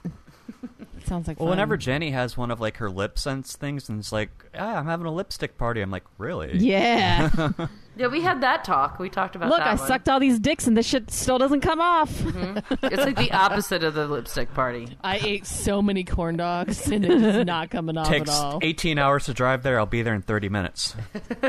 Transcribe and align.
Sounds 1.07 1.27
like 1.27 1.39
Well, 1.39 1.47
fun. 1.47 1.51
whenever 1.51 1.77
Jenny 1.77 2.11
has 2.11 2.35
one 2.35 2.51
of 2.51 2.59
like 2.59 2.77
her 2.77 2.89
lip 2.89 3.17
sense 3.17 3.55
things, 3.55 3.87
and 3.87 3.99
it's 3.99 4.11
like, 4.11 4.29
ah, 4.53 4.75
I'm 4.75 4.85
having 4.87 5.05
a 5.05 5.11
lipstick 5.13 5.57
party. 5.57 5.81
I'm 5.81 5.89
like, 5.91 6.03
really? 6.17 6.57
Yeah. 6.57 7.29
Yeah, 7.97 8.07
we 8.07 8.21
had 8.21 8.41
that 8.41 8.63
talk. 8.63 8.99
We 8.99 9.09
talked 9.09 9.35
about 9.35 9.49
Look, 9.49 9.59
that 9.59 9.67
I 9.67 9.75
one. 9.75 9.87
sucked 9.87 10.07
all 10.09 10.19
these 10.19 10.39
dicks 10.39 10.67
and 10.67 10.77
this 10.77 10.85
shit 10.85 11.09
still 11.11 11.37
doesn't 11.37 11.61
come 11.61 11.81
off. 11.81 12.11
Mm-hmm. 12.11 12.85
It's 12.85 12.97
like 12.97 13.15
the 13.17 13.31
opposite 13.31 13.83
of 13.83 13.93
the 13.95 14.07
lipstick 14.07 14.53
party. 14.53 14.87
I 15.03 15.17
ate 15.17 15.45
so 15.45 15.81
many 15.81 16.03
corn 16.03 16.37
dogs 16.37 16.87
and 16.91 17.03
it's 17.05 17.45
not 17.47 17.69
coming 17.69 17.97
off 17.97 18.07
Takes 18.07 18.29
at 18.29 18.35
all. 18.35 18.59
18 18.61 18.99
hours 18.99 19.25
to 19.25 19.33
drive 19.33 19.63
there. 19.63 19.79
I'll 19.79 19.85
be 19.85 20.01
there 20.03 20.13
in 20.13 20.21
30 20.21 20.49
minutes. 20.49 20.95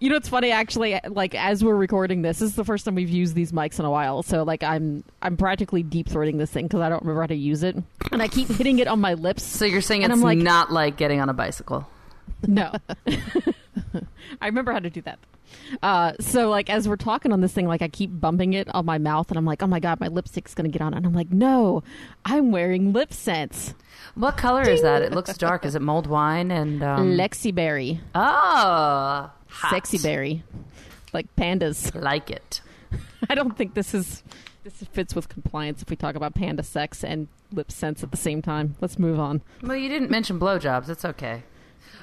You 0.00 0.08
know, 0.10 0.16
it's 0.16 0.28
funny 0.28 0.50
actually. 0.52 1.00
Like 1.08 1.34
as 1.34 1.64
we're 1.64 1.74
recording 1.74 2.22
this, 2.22 2.38
this 2.38 2.50
is 2.50 2.54
the 2.56 2.64
first 2.64 2.84
time 2.84 2.94
we've 2.94 3.08
used 3.10 3.34
these 3.34 3.50
mics 3.50 3.78
in 3.80 3.84
a 3.84 3.90
while. 3.90 4.22
So 4.22 4.44
like 4.44 4.62
I'm 4.62 5.02
I'm 5.20 5.36
practically 5.36 5.82
deep 5.82 6.08
throating 6.08 6.38
this 6.38 6.50
thing 6.50 6.66
because 6.66 6.80
I 6.80 6.88
don't 6.88 7.02
remember 7.02 7.22
how 7.22 7.26
to 7.26 7.34
use 7.34 7.62
it, 7.64 7.76
and 8.12 8.22
I 8.22 8.28
keep 8.28 8.46
hitting 8.48 8.78
it 8.78 8.86
on 8.86 9.00
my 9.00 9.14
lips. 9.14 9.42
So 9.42 9.64
you're 9.64 9.80
saying 9.80 10.04
And 10.04 10.12
it's 10.12 10.20
I'm 10.20 10.24
like- 10.24 10.38
not 10.38 10.72
like 10.72 10.96
getting 10.96 11.20
on 11.20 11.28
a 11.28 11.34
bicycle. 11.34 11.88
No, 12.46 12.72
I 14.40 14.46
remember 14.46 14.72
how 14.72 14.78
to 14.78 14.90
do 14.90 15.00
that. 15.02 15.18
Uh, 15.82 16.12
so 16.20 16.50
like 16.50 16.68
as 16.70 16.88
we're 16.88 16.96
talking 16.96 17.32
on 17.32 17.40
this 17.40 17.52
thing, 17.52 17.66
like 17.66 17.80
I 17.82 17.88
keep 17.88 18.10
bumping 18.20 18.52
it 18.52 18.68
on 18.74 18.84
my 18.86 18.98
mouth, 18.98 19.30
and 19.30 19.38
I'm 19.38 19.44
like, 19.44 19.62
oh 19.62 19.66
my 19.66 19.80
god, 19.80 19.98
my 20.00 20.08
lipstick's 20.08 20.54
gonna 20.54 20.68
get 20.68 20.82
on, 20.82 20.94
and 20.94 21.06
I'm 21.06 21.14
like, 21.14 21.30
no, 21.30 21.82
I'm 22.24 22.50
wearing 22.52 22.92
LipSense, 22.92 23.74
What 24.14 24.36
color 24.36 24.62
is 24.62 24.82
that? 24.82 25.02
It 25.02 25.12
looks 25.12 25.36
dark. 25.38 25.64
Is 25.64 25.74
it 25.74 25.82
mulled 25.82 26.06
wine 26.06 26.50
and 26.50 26.82
um, 26.82 27.16
Lexi 27.16 27.54
Berry, 27.54 28.00
Oh, 28.14 29.30
hot. 29.48 29.70
sexy 29.70 29.98
berry, 29.98 30.42
like 31.12 31.34
pandas. 31.36 31.94
Like 32.00 32.30
it. 32.30 32.60
I 33.30 33.34
don't 33.34 33.56
think 33.56 33.74
this 33.74 33.94
is 33.94 34.22
this 34.64 34.74
fits 34.92 35.14
with 35.14 35.28
compliance 35.30 35.80
if 35.82 35.88
we 35.90 35.96
talk 35.96 36.14
about 36.14 36.34
panda 36.34 36.62
sex 36.62 37.02
and 37.02 37.28
LipSense 37.54 38.02
at 38.02 38.10
the 38.10 38.16
same 38.18 38.42
time. 38.42 38.76
Let's 38.82 38.98
move 38.98 39.18
on. 39.18 39.40
Well, 39.62 39.76
you 39.76 39.88
didn't 39.88 40.10
mention 40.10 40.38
blowjobs. 40.38 40.88
It's 40.90 41.04
okay. 41.06 41.42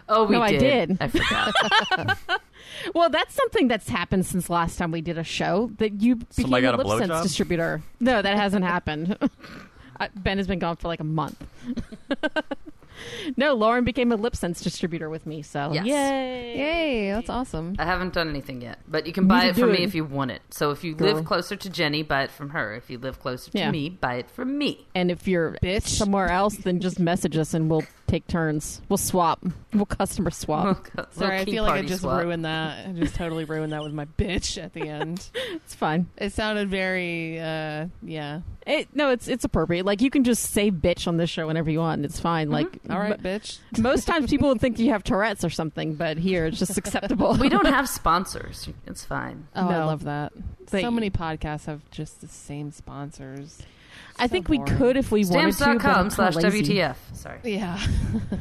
Oh, 0.07 0.25
we 0.25 0.35
No, 0.35 0.41
I 0.41 0.51
did. 0.51 0.89
did. 0.89 0.97
I 1.01 1.07
forgot. 1.07 2.17
Well, 2.93 3.09
that's 3.09 3.33
something 3.33 3.67
that's 3.67 3.89
happened 3.89 4.25
since 4.25 4.49
last 4.49 4.77
time 4.77 4.91
we 4.91 5.01
did 5.01 5.17
a 5.17 5.23
show 5.23 5.71
that 5.77 6.01
you 6.01 6.17
became 6.17 6.43
Somebody 6.43 6.61
got 6.63 6.75
a 6.77 6.81
a 6.81 6.83
LipSense 6.85 7.23
distributor. 7.23 7.81
No, 7.99 8.21
that 8.21 8.35
hasn't 8.37 8.65
happened. 8.65 9.17
Uh, 9.97 10.09
ben 10.13 10.37
has 10.37 10.45
been 10.45 10.59
gone 10.59 10.75
for 10.75 10.89
like 10.89 10.99
a 10.99 11.05
month. 11.05 11.41
no, 13.37 13.53
Lauren 13.53 13.85
became 13.85 14.11
a 14.11 14.17
lip 14.17 14.35
sense 14.35 14.61
distributor 14.61 15.09
with 15.09 15.25
me. 15.25 15.41
So 15.41 15.71
Yes. 15.73 15.85
yay! 15.85 16.57
Yay, 16.57 17.11
that's 17.11 17.29
awesome. 17.29 17.75
I 17.79 17.85
haven't 17.85 18.13
done 18.13 18.29
anything 18.29 18.61
yet, 18.61 18.79
but 18.89 19.07
you 19.07 19.13
can 19.13 19.25
buy 19.25 19.43
Need 19.43 19.49
it 19.51 19.55
from 19.55 19.71
me 19.71 19.77
it. 19.79 19.83
if 19.83 19.95
you 19.95 20.03
want 20.03 20.31
it. 20.31 20.41
So 20.49 20.71
if 20.71 20.83
you 20.83 20.95
Girl. 20.95 21.13
live 21.13 21.23
closer 21.25 21.55
to 21.55 21.69
Jenny, 21.69 22.03
buy 22.03 22.23
it 22.23 22.31
from 22.31 22.49
her. 22.49 22.73
If 22.75 22.89
you 22.89 22.97
live 22.97 23.21
closer 23.21 23.51
to 23.51 23.57
Yeah. 23.57 23.71
me, 23.71 23.89
buy 23.89 24.15
it 24.15 24.29
from 24.29 24.57
me. 24.57 24.85
And 24.93 25.09
if 25.09 25.27
you're 25.29 25.57
Bitch. 25.63 25.87
somewhere 25.87 26.27
else, 26.29 26.57
then 26.57 26.81
just 26.81 26.99
message 26.99 27.37
us 27.37 27.53
and 27.53 27.69
we'll 27.69 27.85
take 28.07 28.27
turns. 28.27 28.81
We'll 28.89 28.97
swap. 28.97 29.43
We'll 29.73 29.85
customer 29.85 30.31
swap. 30.31 30.87
Sorry, 31.11 31.39
I 31.39 31.45
feel 31.45 31.63
like 31.63 31.73
I 31.73 31.81
just 31.81 32.01
swap. 32.01 32.21
ruined 32.21 32.45
that. 32.45 32.87
I 32.87 32.91
just 32.91 33.15
totally 33.15 33.45
ruined 33.45 33.73
that 33.73 33.83
with 33.83 33.93
my 33.93 34.05
bitch 34.05 34.61
at 34.61 34.73
the 34.73 34.87
end. 34.87 35.27
it's 35.35 35.75
fine. 35.75 36.07
It 36.17 36.33
sounded 36.33 36.69
very, 36.69 37.39
uh, 37.39 37.87
yeah. 38.01 38.41
It, 38.65 38.87
no, 38.93 39.11
it's 39.11 39.27
it's 39.27 39.43
appropriate. 39.43 39.85
Like 39.85 40.01
you 40.01 40.09
can 40.09 40.23
just 40.23 40.51
say 40.51 40.71
bitch 40.71 41.07
on 41.07 41.17
this 41.17 41.29
show 41.29 41.47
whenever 41.47 41.69
you 41.69 41.79
want. 41.79 42.03
It's 42.05 42.19
fine. 42.19 42.49
Like 42.49 42.79
All 42.89 42.97
right, 42.97 43.11
m- 43.13 43.19
bitch. 43.19 43.59
most 43.79 44.07
times 44.07 44.29
people 44.29 44.49
would 44.49 44.59
think 44.61 44.79
you 44.79 44.89
have 44.89 45.03
Tourette's 45.03 45.43
or 45.43 45.49
something, 45.49 45.95
but 45.95 46.17
here 46.17 46.45
it's 46.47 46.57
just 46.59 46.77
acceptable. 46.77 47.35
We 47.35 47.49
don't 47.49 47.65
have 47.67 47.87
sponsors. 47.87 48.67
It's 48.87 49.05
fine. 49.05 49.47
Oh, 49.55 49.67
I 49.69 49.83
love 49.83 50.03
that. 50.05 50.33
They- 50.71 50.81
so 50.81 50.89
many 50.91 51.09
podcasts 51.11 51.65
have 51.65 51.81
just 51.91 52.21
the 52.21 52.27
same 52.27 52.71
sponsors. 52.71 53.61
I 54.17 54.27
So 54.27 54.31
think 54.31 54.49
we 54.49 54.59
could 54.59 54.97
if 54.97 55.11
we 55.11 55.25
wanted 55.25 55.31
to. 55.31 55.35
but 55.35 55.45
I'm 55.45 55.51
Stamps.com 55.79 55.95
kinda 56.09 56.11
slash 56.11 56.35
lazy. 56.35 56.75
WTF. 56.75 56.95
Sorry. 57.13 57.39
Yeah. 57.43 57.77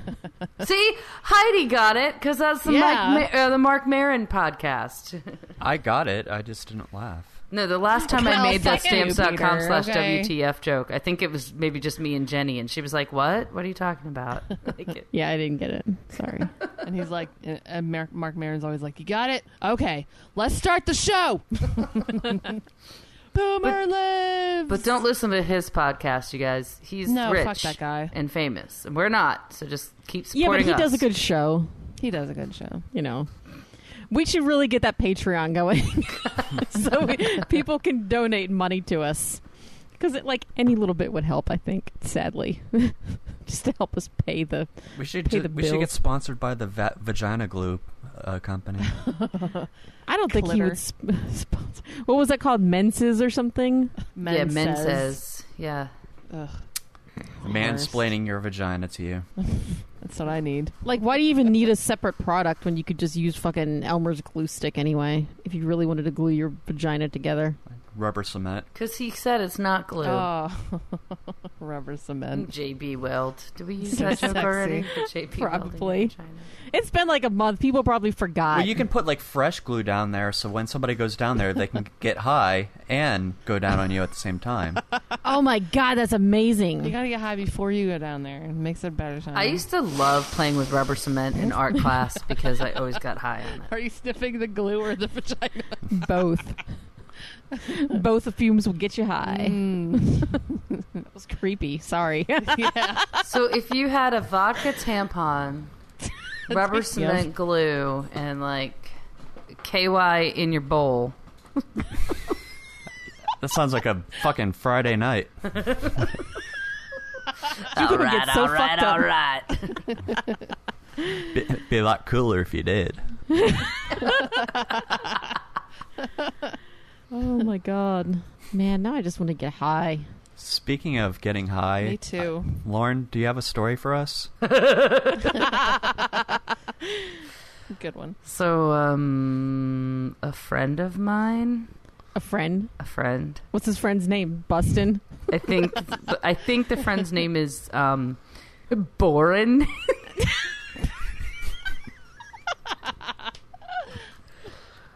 See, 0.64 0.96
Heidi 1.22 1.66
got 1.66 1.96
it 1.96 2.14
because 2.14 2.38
that's 2.38 2.62
the, 2.64 2.72
Yeah. 2.74 3.10
Mike, 3.14 3.32
Ma- 3.32 3.38
uh, 3.38 3.48
the 3.50 3.58
Marc 3.58 3.86
Maron 3.86 4.26
podcast. 4.26 5.20
I 5.60 5.76
got 5.76 6.06
it. 6.08 6.28
I 6.30 6.42
just 6.42 6.68
didn't 6.68 6.92
laugh. 6.94 7.26
No, 7.50 7.68
the 7.68 7.78
last 7.78 8.08
time 8.08 8.26
I 8.26 8.42
made 8.42 8.62
that 8.62 8.82
fuck 8.82 8.90
you, 8.90 9.10
stamps.com 9.12 9.60
slash. 9.60 9.86
WTF 9.86 10.60
joke, 10.60 10.90
I 10.90 10.98
think 10.98 11.22
it 11.22 11.30
was 11.30 11.52
maybe 11.54 11.78
just 11.78 12.00
me 12.00 12.16
and 12.16 12.26
Jenny, 12.26 12.58
and 12.58 12.68
she 12.68 12.80
was 12.80 12.92
like, 12.92 13.12
What? 13.12 13.52
What 13.54 13.64
are 13.64 13.68
you 13.68 13.74
talking 13.74 14.08
about? 14.08 14.42
Like 14.66 15.06
Yeah, 15.12 15.28
I 15.30 15.36
didn't 15.36 15.58
get 15.58 15.70
it. 15.70 15.86
Sorry. 16.08 16.40
and 16.80 16.96
he's 16.96 17.10
like, 17.10 17.28
uh, 17.66 17.80
Marc, 17.82 18.12
Marc 18.12 18.34
Maron's 18.34 18.64
always 18.64 18.82
like, 18.82 18.98
you 18.98 19.06
got 19.06 19.30
it? 19.30 19.44
Okay, 19.62 20.06
let's 20.34 20.54
start 20.56 20.84
the 20.86 20.94
show. 20.94 21.42
Boomer 23.34 23.86
lives. 23.86 24.68
but 24.68 24.82
don't 24.84 25.02
listen 25.04 25.30
to 25.30 25.42
his 25.42 25.68
podcast, 25.70 26.32
you 26.32 26.38
guys. 26.38 26.78
He's 26.82 27.08
No, 27.08 27.30
rich 27.30 27.44
fuck 27.44 27.58
that 27.58 27.78
guy. 27.78 28.10
and 28.14 28.30
famous, 28.32 28.84
and 28.84 28.96
we're 28.96 29.08
not. 29.10 29.52
So 29.52 29.66
just 29.66 29.92
keep 30.06 30.24
yeah, 30.32 30.46
but 30.48 30.60
supporting 30.60 30.66
he 30.66 30.72
us. 30.72 30.78
does 30.80 30.94
a 30.94 30.98
good 30.98 31.16
show. 31.16 31.66
He 32.00 32.10
does 32.10 32.30
a 32.30 32.34
good 32.34 32.54
show. 32.54 32.82
You 32.92 33.02
know, 33.02 33.28
we 34.10 34.24
should 34.24 34.44
really 34.44 34.68
get 34.68 34.82
that 34.82 34.98
Patreon 34.98 35.54
going 35.54 35.82
so 36.70 37.06
we, 37.06 37.16
people 37.48 37.78
can 37.78 38.08
donate 38.08 38.50
money 38.50 38.80
to 38.82 39.02
us 39.02 39.40
because 40.04 40.22
like 40.24 40.46
any 40.56 40.74
little 40.74 40.94
bit 40.94 41.12
would 41.12 41.24
help. 41.24 41.50
I 41.50 41.56
think, 41.56 41.92
sadly, 42.02 42.60
just 43.46 43.64
to 43.64 43.74
help 43.78 43.96
us 43.96 44.08
pay 44.26 44.44
the. 44.44 44.68
We 44.98 45.04
should 45.04 45.26
Pay 45.30 45.38
ju- 45.38 45.42
the 45.42 45.48
we 45.48 45.62
should 45.64 45.80
get 45.80 45.90
sponsored 45.90 46.38
by 46.38 46.54
the 46.54 46.66
va- 46.66 46.96
vagina 47.00 47.46
glue 47.48 47.80
uh, 48.22 48.38
company. 48.40 48.80
I 50.08 50.16
don't 50.16 50.30
think 50.32 50.46
he 50.46 50.52
Clitter. 50.52 50.64
would. 50.68 50.78
Sp- 50.78 51.10
sponsor. 51.32 51.82
What 52.04 52.16
was 52.16 52.28
that 52.28 52.40
called? 52.40 52.60
Menses 52.60 53.22
or 53.22 53.30
something? 53.30 53.90
Men 54.14 54.34
yeah, 54.34 54.44
men 54.44 54.76
says. 54.76 54.84
says. 54.84 55.44
Yeah. 55.56 55.88
Ugh, 56.32 56.48
Mansplaining 57.44 58.26
your 58.26 58.40
vagina 58.40 58.88
to 58.88 59.02
you. 59.02 59.22
that's 60.02 60.18
what 60.18 60.28
I 60.28 60.40
need. 60.40 60.72
Like, 60.82 61.00
why 61.00 61.16
do 61.16 61.22
you 61.22 61.30
even 61.30 61.52
need 61.52 61.68
a 61.68 61.76
separate 61.76 62.18
product 62.18 62.64
when 62.64 62.76
you 62.76 62.82
could 62.84 62.98
just 62.98 63.14
use 63.16 63.36
fucking 63.36 63.84
Elmer's 63.84 64.20
glue 64.20 64.46
stick 64.48 64.76
anyway? 64.78 65.26
If 65.44 65.54
you 65.54 65.64
really 65.66 65.86
wanted 65.86 66.04
to 66.06 66.10
glue 66.10 66.30
your 66.30 66.52
vagina 66.66 67.08
together. 67.08 67.56
Rubber 67.96 68.24
cement. 68.24 68.66
Because 68.72 68.96
he 68.96 69.10
said 69.10 69.40
it's 69.40 69.58
not 69.58 69.86
glue. 69.86 70.04
Oh, 70.06 70.50
rubber 71.60 71.96
cement. 71.96 72.50
JB 72.50 72.96
Weld. 72.96 73.36
Do 73.56 73.64
we 73.66 73.76
use 73.76 73.92
that 73.98 74.18
joke 74.18 74.32
sexy. 74.32 74.38
already? 74.38 74.80
The 74.82 74.86
JB 75.02 75.38
welding 75.38 75.38
Probably. 75.38 76.06
vagina. 76.06 76.28
It's 76.72 76.90
been 76.90 77.06
like 77.06 77.22
a 77.24 77.30
month. 77.30 77.60
People 77.60 77.84
probably 77.84 78.10
forgot. 78.10 78.58
Well, 78.58 78.66
you 78.66 78.74
can 78.74 78.88
put 78.88 79.06
like 79.06 79.20
fresh 79.20 79.60
glue 79.60 79.82
down 79.84 80.10
there, 80.10 80.32
so 80.32 80.48
when 80.48 80.66
somebody 80.66 80.94
goes 80.96 81.16
down 81.16 81.36
there, 81.38 81.52
they 81.52 81.68
can 81.68 81.86
get 82.00 82.18
high 82.18 82.68
and 82.88 83.34
go 83.44 83.58
down 83.58 83.78
on 83.78 83.90
you 83.90 84.02
at 84.02 84.10
the 84.10 84.16
same 84.16 84.38
time. 84.40 84.78
oh 85.24 85.40
my 85.40 85.60
god, 85.60 85.94
that's 85.96 86.12
amazing. 86.12 86.84
You 86.84 86.90
gotta 86.90 87.08
get 87.08 87.20
high 87.20 87.36
before 87.36 87.70
you 87.70 87.88
go 87.88 87.98
down 87.98 88.24
there. 88.24 88.42
It 88.42 88.54
makes 88.54 88.82
it 88.82 88.88
a 88.88 88.90
better 88.90 89.20
time. 89.20 89.36
I 89.36 89.44
used 89.44 89.70
to 89.70 89.80
love 89.80 90.28
playing 90.32 90.56
with 90.56 90.72
rubber 90.72 90.96
cement 90.96 91.36
in 91.36 91.52
art 91.52 91.76
class 91.78 92.18
because 92.24 92.60
I 92.60 92.72
always 92.72 92.98
got 92.98 93.18
high 93.18 93.42
on 93.52 93.60
it. 93.62 93.66
Are 93.70 93.78
you 93.78 93.90
sniffing 93.90 94.40
the 94.40 94.48
glue 94.48 94.80
or 94.80 94.96
the 94.96 95.06
vagina? 95.06 95.62
Both. 96.08 96.54
Both 97.90 98.24
the 98.24 98.32
fumes 98.32 98.66
will 98.66 98.74
get 98.74 98.98
you 98.98 99.04
high. 99.04 99.46
Mm. 99.50 100.40
That 100.94 101.12
was 101.14 101.26
creepy. 101.26 101.78
Sorry. 101.78 102.24
yeah. 102.28 103.02
So 103.24 103.44
if 103.44 103.70
you 103.72 103.88
had 103.88 104.14
a 104.14 104.20
vodka 104.20 104.72
tampon, 104.72 105.64
rubber 106.50 106.76
Yes. 106.76 106.88
cement 106.90 107.34
glue, 107.34 108.06
and 108.14 108.40
like 108.40 108.90
KY 109.64 110.32
in 110.34 110.52
your 110.52 110.60
bowl, 110.62 111.12
That 113.40 113.50
sounds 113.50 113.72
like 113.72 113.86
a 113.86 114.02
fucking 114.22 114.52
Friday 114.52 114.96
night. 114.96 115.28
You 115.44 115.50
could 115.52 115.64
get 118.10 118.28
so 118.34 118.46
fucked 118.48 118.82
up. 118.82 118.98
right. 119.00 119.42
Be, 120.96 121.46
be 121.70 121.78
a 121.78 121.84
lot 121.84 122.06
cooler 122.06 122.40
if 122.40 122.54
you 122.54 122.62
did. 122.62 123.00
Oh 127.44 127.46
my 127.46 127.58
god. 127.58 128.22
Man, 128.54 128.80
now 128.80 128.94
I 128.94 129.02
just 129.02 129.20
want 129.20 129.28
to 129.28 129.34
get 129.34 129.52
high. 129.52 129.98
Speaking 130.34 130.96
of 130.96 131.20
getting 131.20 131.48
high, 131.48 131.84
Me 131.84 131.98
too. 131.98 132.42
Lauren, 132.64 133.06
do 133.10 133.18
you 133.18 133.26
have 133.26 133.36
a 133.36 133.42
story 133.42 133.76
for 133.76 133.92
us? 133.92 134.30
Good 134.40 134.50
one. 137.94 138.14
So, 138.24 138.72
um, 138.72 140.16
a 140.22 140.32
friend 140.32 140.80
of 140.80 140.98
mine, 140.98 141.68
A 142.16 142.20
friend. 142.20 142.70
a 142.80 142.86
friend, 142.86 143.38
What's 143.50 143.66
his 143.66 143.76
friend's 143.76 144.08
name? 144.08 144.44
Bustin. 144.48 145.02
I 145.30 145.36
think, 145.36 145.70
I 146.24 146.32
think 146.32 146.68
the 146.68 146.78
friend's 146.78 147.12
name 147.12 147.36
is 147.36 147.68
um, 147.74 148.16
Boren. 148.96 149.66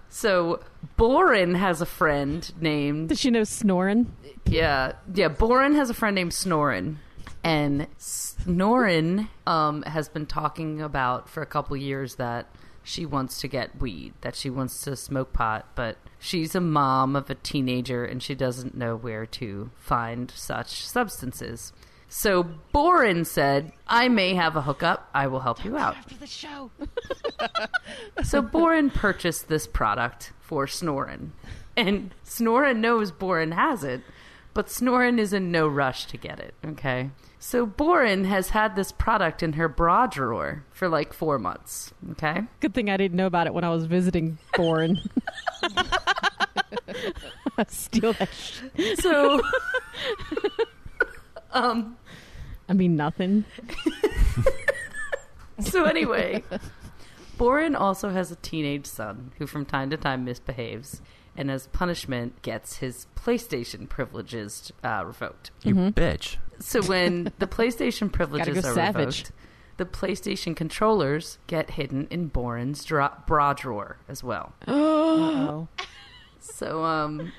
so, 0.09 0.61
Boren 0.99 1.55
has 1.55 1.81
a 1.81 1.87
friend 1.87 2.53
named 2.61 3.09
Does 3.09 3.21
she 3.21 3.31
know 3.31 3.45
Snorin? 3.45 4.13
Yeah, 4.45 4.93
yeah. 5.15 5.29
Boren 5.29 5.75
has 5.77 5.89
a 5.89 5.95
friend 5.95 6.17
named 6.17 6.35
Snorin, 6.35 6.99
and 7.45 7.87
Snorin 7.97 9.29
um, 9.47 9.83
has 9.83 10.09
been 10.09 10.27
talking 10.27 10.83
about 10.83 11.29
for 11.29 11.41
a 11.41 11.47
couple 11.47 11.77
years 11.77 12.17
that 12.17 12.49
she 12.83 13.07
wants 13.07 13.41
to 13.41 13.49
get 13.49 13.81
weed, 13.81 14.15
that 14.23 14.35
she 14.35 14.51
wants 14.51 14.81
to 14.83 14.97
smoke 14.97 15.33
pot, 15.33 15.67
but 15.77 15.99
she's 16.19 16.55
a 16.55 16.61
mom 16.61 17.15
of 17.15 17.31
a 17.31 17.35
teenager 17.37 18.05
and 18.05 18.23
she 18.23 18.35
doesn't 18.35 18.77
know 18.77 18.97
where 18.97 19.27
to 19.27 19.71
find 19.77 20.33
such 20.35 20.85
substances. 20.85 21.73
So 22.09 22.43
Boren 22.73 23.25
said, 23.25 23.73
"I 23.87 24.09
may 24.09 24.35
have 24.35 24.57
a 24.57 24.63
hookup. 24.63 25.09
I 25.15 25.27
will 25.27 25.41
help 25.41 25.65
you 25.65 25.77
out." 25.77 25.97
After 25.97 26.15
the 26.17 26.27
show. 26.27 26.71
So 28.23 28.43
Boren 28.43 28.91
purchased 28.91 29.49
this 29.49 29.67
product 29.67 30.33
for 30.41 30.67
Snorin. 30.67 31.33
And 31.77 32.15
Snorin 32.25 32.81
knows 32.81 33.13
Boren 33.13 33.53
has 33.53 33.85
it, 33.85 34.03
but 34.55 34.69
Snorin 34.69 35.19
is 35.19 35.33
in 35.33 35.53
no 35.53 35.69
rush 35.69 36.07
to 36.07 36.17
get 36.17 36.41
it, 36.41 36.55
okay? 36.67 37.11
So 37.39 37.65
Boren 37.65 38.25
has 38.25 38.51
had 38.51 38.75
this 38.75 38.91
product 38.91 39.43
in 39.43 39.53
her 39.53 39.69
bra 39.69 40.07
drawer 40.09 40.65
for 40.73 40.89
like 40.89 41.13
four 41.13 41.39
months, 41.39 41.93
okay? 42.13 42.43
Good 42.61 42.75
thing 42.75 42.91
I 42.91 42.97
didn't 42.97 43.17
know 43.17 43.27
about 43.27 43.47
it 43.47 43.55
when 43.55 43.63
I 43.65 43.71
was 43.71 43.87
visiting 43.87 44.39
Boren. 44.57 44.99
Steal 47.69 48.13
that 48.15 48.29
shit. 48.33 49.01
So, 49.01 49.41
um, 51.53 51.97
I 52.69 52.73
mean, 52.73 52.97
nothing. 52.97 53.45
so 55.61 55.85
anyway, 55.85 56.43
Boren 57.37 57.75
also 57.75 58.11
has 58.11 58.31
a 58.31 58.37
teenage 58.37 58.87
son 58.87 59.33
who 59.39 59.47
from 59.47 59.65
time 59.65 59.91
to 59.91 59.97
time 59.97 60.25
misbehaves 60.25 61.01
and 61.39 61.53
as 61.53 61.69
punishment 61.69 62.43
gets 62.43 62.79
his 62.79 63.07
PlayStation 63.15 63.89
privileges 63.89 64.73
uh, 64.83 65.05
revoked. 65.07 65.53
You 65.63 65.75
bitch. 65.75 66.37
So 66.59 66.83
when 66.83 67.33
the 67.39 67.47
PlayStation 67.47 68.13
privileges 68.13 68.65
go 68.65 68.71
are 68.71 68.75
savage. 68.75 69.19
revoked, 69.21 69.33
the 69.77 69.85
PlayStation 69.85 70.57
controllers 70.57 71.39
get 71.47 71.71
hidden 71.71 72.09
in 72.11 72.27
Boren's 72.27 72.85
dra- 72.85 73.23
bra 73.27 73.53
drawer 73.55 73.99
as 74.09 74.23
well. 74.23 74.53
Oh. 74.67 75.69
So 76.41 76.85
um 76.85 77.33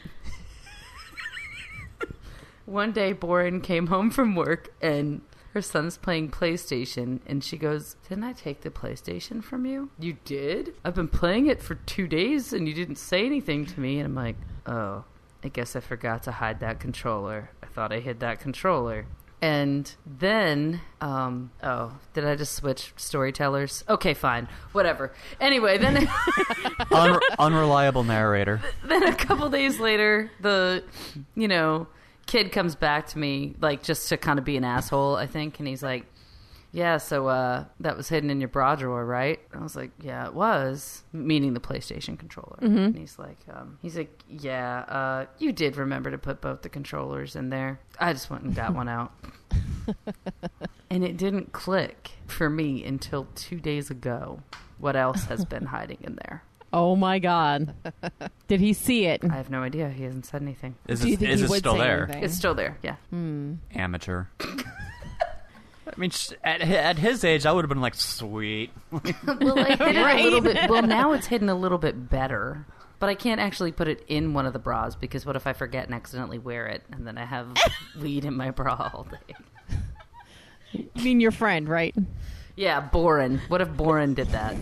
one 2.70 2.92
day 2.92 3.14
Boren 3.14 3.62
came 3.62 3.88
home 3.88 4.12
from 4.12 4.36
work 4.36 4.74
and 4.82 5.22
her 5.54 5.62
son's 5.62 5.98
playing 5.98 6.30
PlayStation 6.30 7.20
and 7.26 7.44
she 7.44 7.58
goes, 7.58 7.96
Didn't 8.08 8.24
I 8.24 8.34
take 8.34 8.62
the 8.62 8.70
PlayStation 8.70 9.44
from 9.44 9.66
you? 9.66 9.90
You 10.00 10.18
did? 10.24 10.76
I've 10.86 10.94
been 10.96 11.08
playing 11.08 11.48
it 11.48 11.62
for 11.62 11.76
two 11.76 12.08
days 12.08 12.54
and 12.54 12.68
you 12.68 12.74
didn't 12.74 12.98
say 12.98 13.26
anything 13.26 13.66
to 13.66 13.80
me 13.80 13.98
and 14.00 14.06
I'm 14.06 14.16
like, 14.16 14.38
Oh, 14.68 15.06
I 15.44 15.48
guess 15.48 15.76
I 15.76 15.80
forgot 15.80 16.24
to 16.24 16.32
hide 16.34 16.60
that 16.60 16.80
controller. 16.80 17.50
I 17.64 17.66
thought 17.66 17.92
I 17.92 18.00
hid 18.00 18.20
that 18.20 18.40
controller. 18.40 19.08
And 19.42 19.90
then, 20.06 20.82
um, 21.00 21.52
oh, 21.64 21.98
did 22.14 22.26
I 22.26 22.36
just 22.36 22.56
switch 22.56 22.94
storytellers? 22.98 23.86
Okay, 23.88 24.14
fine, 24.14 24.50
whatever. 24.74 25.14
Anyway, 25.40 25.78
then 25.78 26.10
Un- 26.92 27.20
unreliable 27.40 28.04
narrator. 28.04 28.60
then 28.86 29.04
a 29.04 29.16
couple 29.16 29.50
days 29.50 29.80
later, 29.80 30.30
the 30.42 30.84
you 31.36 31.48
know 31.48 31.88
kid 32.30 32.52
comes 32.52 32.76
back 32.76 33.08
to 33.08 33.18
me 33.18 33.56
like 33.60 33.82
just 33.82 34.08
to 34.10 34.18
kind 34.18 34.38
of 34.38 34.46
be 34.46 34.56
an 34.56 34.64
asshole, 34.64 35.16
I 35.16 35.26
think, 35.26 35.58
and 35.58 35.68
he's 35.68 35.82
like, 35.82 36.06
yeah, 36.72 36.98
so 36.98 37.28
uh, 37.28 37.66
that 37.80 37.98
was 37.98 38.08
hidden 38.08 38.30
in 38.30 38.40
your 38.40 38.50
bra 38.50 38.76
drawer, 38.76 39.04
right? 39.04 39.40
I 39.52 39.64
was 39.64 39.76
like, 39.76 39.90
yeah, 40.00 40.28
it 40.28 40.36
was, 40.36 41.04
meaning 41.12 41.56
the 41.56 41.60
PlayStation 41.60 42.20
controller. 42.20 42.60
And 42.86 42.96
he's 42.96 43.18
like, 43.18 43.40
um, 43.52 43.80
he's 43.82 43.98
like, 43.98 44.24
yeah, 44.30 44.82
uh, 44.82 45.26
you 45.40 45.52
did 45.52 45.78
remember 45.78 46.12
to 46.12 46.20
put 46.20 46.40
both 46.42 46.62
the 46.62 46.70
controllers 46.70 47.36
in 47.36 47.50
there. 47.50 47.80
I 48.00 48.14
just 48.14 48.30
went 48.30 48.44
and 48.44 48.54
got 48.54 48.76
one 48.76 48.88
out. 48.88 49.12
and 50.92 51.04
it 51.04 51.18
didn't 51.18 51.52
click 51.52 52.12
for 52.28 52.48
me 52.48 52.86
until 52.86 53.28
two 53.34 53.60
days 53.60 53.90
ago. 53.90 54.44
What 54.78 54.96
else 54.96 55.24
has 55.24 55.46
been 55.46 55.66
hiding 55.66 55.98
in 56.02 56.20
there? 56.24 56.44
Oh 56.72 56.96
my 56.96 57.20
god. 57.20 57.74
Did 58.48 58.60
he 58.60 58.74
see 58.74 59.06
it? 59.06 59.22
I 59.24 59.36
have 59.36 59.50
no 59.50 59.62
idea. 59.64 59.90
He 59.90 60.04
hasn't 60.04 60.26
said 60.26 60.42
anything. 60.42 60.76
Is 60.88 61.02
Do 61.02 61.08
you 61.08 61.14
it, 61.16 61.20
think 61.20 61.32
is 61.32 61.40
he 61.40 61.46
it 61.46 61.50
would 61.50 61.60
still 61.60 61.74
say 61.74 61.80
there? 61.80 62.04
anything? 62.04 62.24
It's 62.24 62.36
still 62.36 62.54
there, 62.56 62.78
yeah. 62.84 62.96
Hmm. 63.10 63.56
Amateur. 63.74 64.26
I 64.40 65.94
mean, 65.98 66.12
sh- 66.12 66.32
at 66.44 66.62
at 66.62 66.98
his 67.00 67.24
age, 67.24 67.46
I 67.46 67.52
would 67.52 67.66
have 67.66 67.70
been 67.70 67.82
like, 67.82 67.96
sweet. 67.96 68.72
well, 68.92 69.02
I 69.60 69.76
hid 69.76 69.82
it 69.96 69.98
a 69.98 70.24
little 70.24 70.42
bit. 70.42 70.70
Well, 70.70 70.84
now 70.84 71.14
it's 71.14 71.26
hidden 71.28 71.50
a 71.50 71.56
little 71.56 71.80
bit 71.80 72.10
better. 72.10 72.66
But 73.00 73.08
I 73.10 73.16
can't 73.16 73.40
actually 73.40 73.72
put 73.72 73.88
it 73.88 74.04
in 74.10 74.34
one 74.34 74.46
of 74.46 74.52
the 74.54 74.60
bras 74.60 74.96
because 74.96 75.26
what 75.26 75.38
if 75.38 75.48
I 75.48 75.54
forget 75.54 75.86
and 75.86 75.96
accidentally 75.96 76.38
wear 76.38 76.68
it 76.68 76.84
and 76.92 77.08
then 77.08 77.18
I 77.18 77.24
have 77.26 77.48
weed 78.02 78.26
in 78.26 78.36
my 78.36 78.52
bra 78.52 78.92
all 78.94 79.06
day? 79.10 79.36
You 80.74 81.04
mean 81.04 81.20
your 81.22 81.32
friend, 81.32 81.68
right? 81.70 81.96
Yeah, 82.60 82.82
Boren. 82.82 83.40
What 83.48 83.62
if 83.62 83.72
Boren 83.76 84.16
did 84.16 84.28
that? 84.30 84.54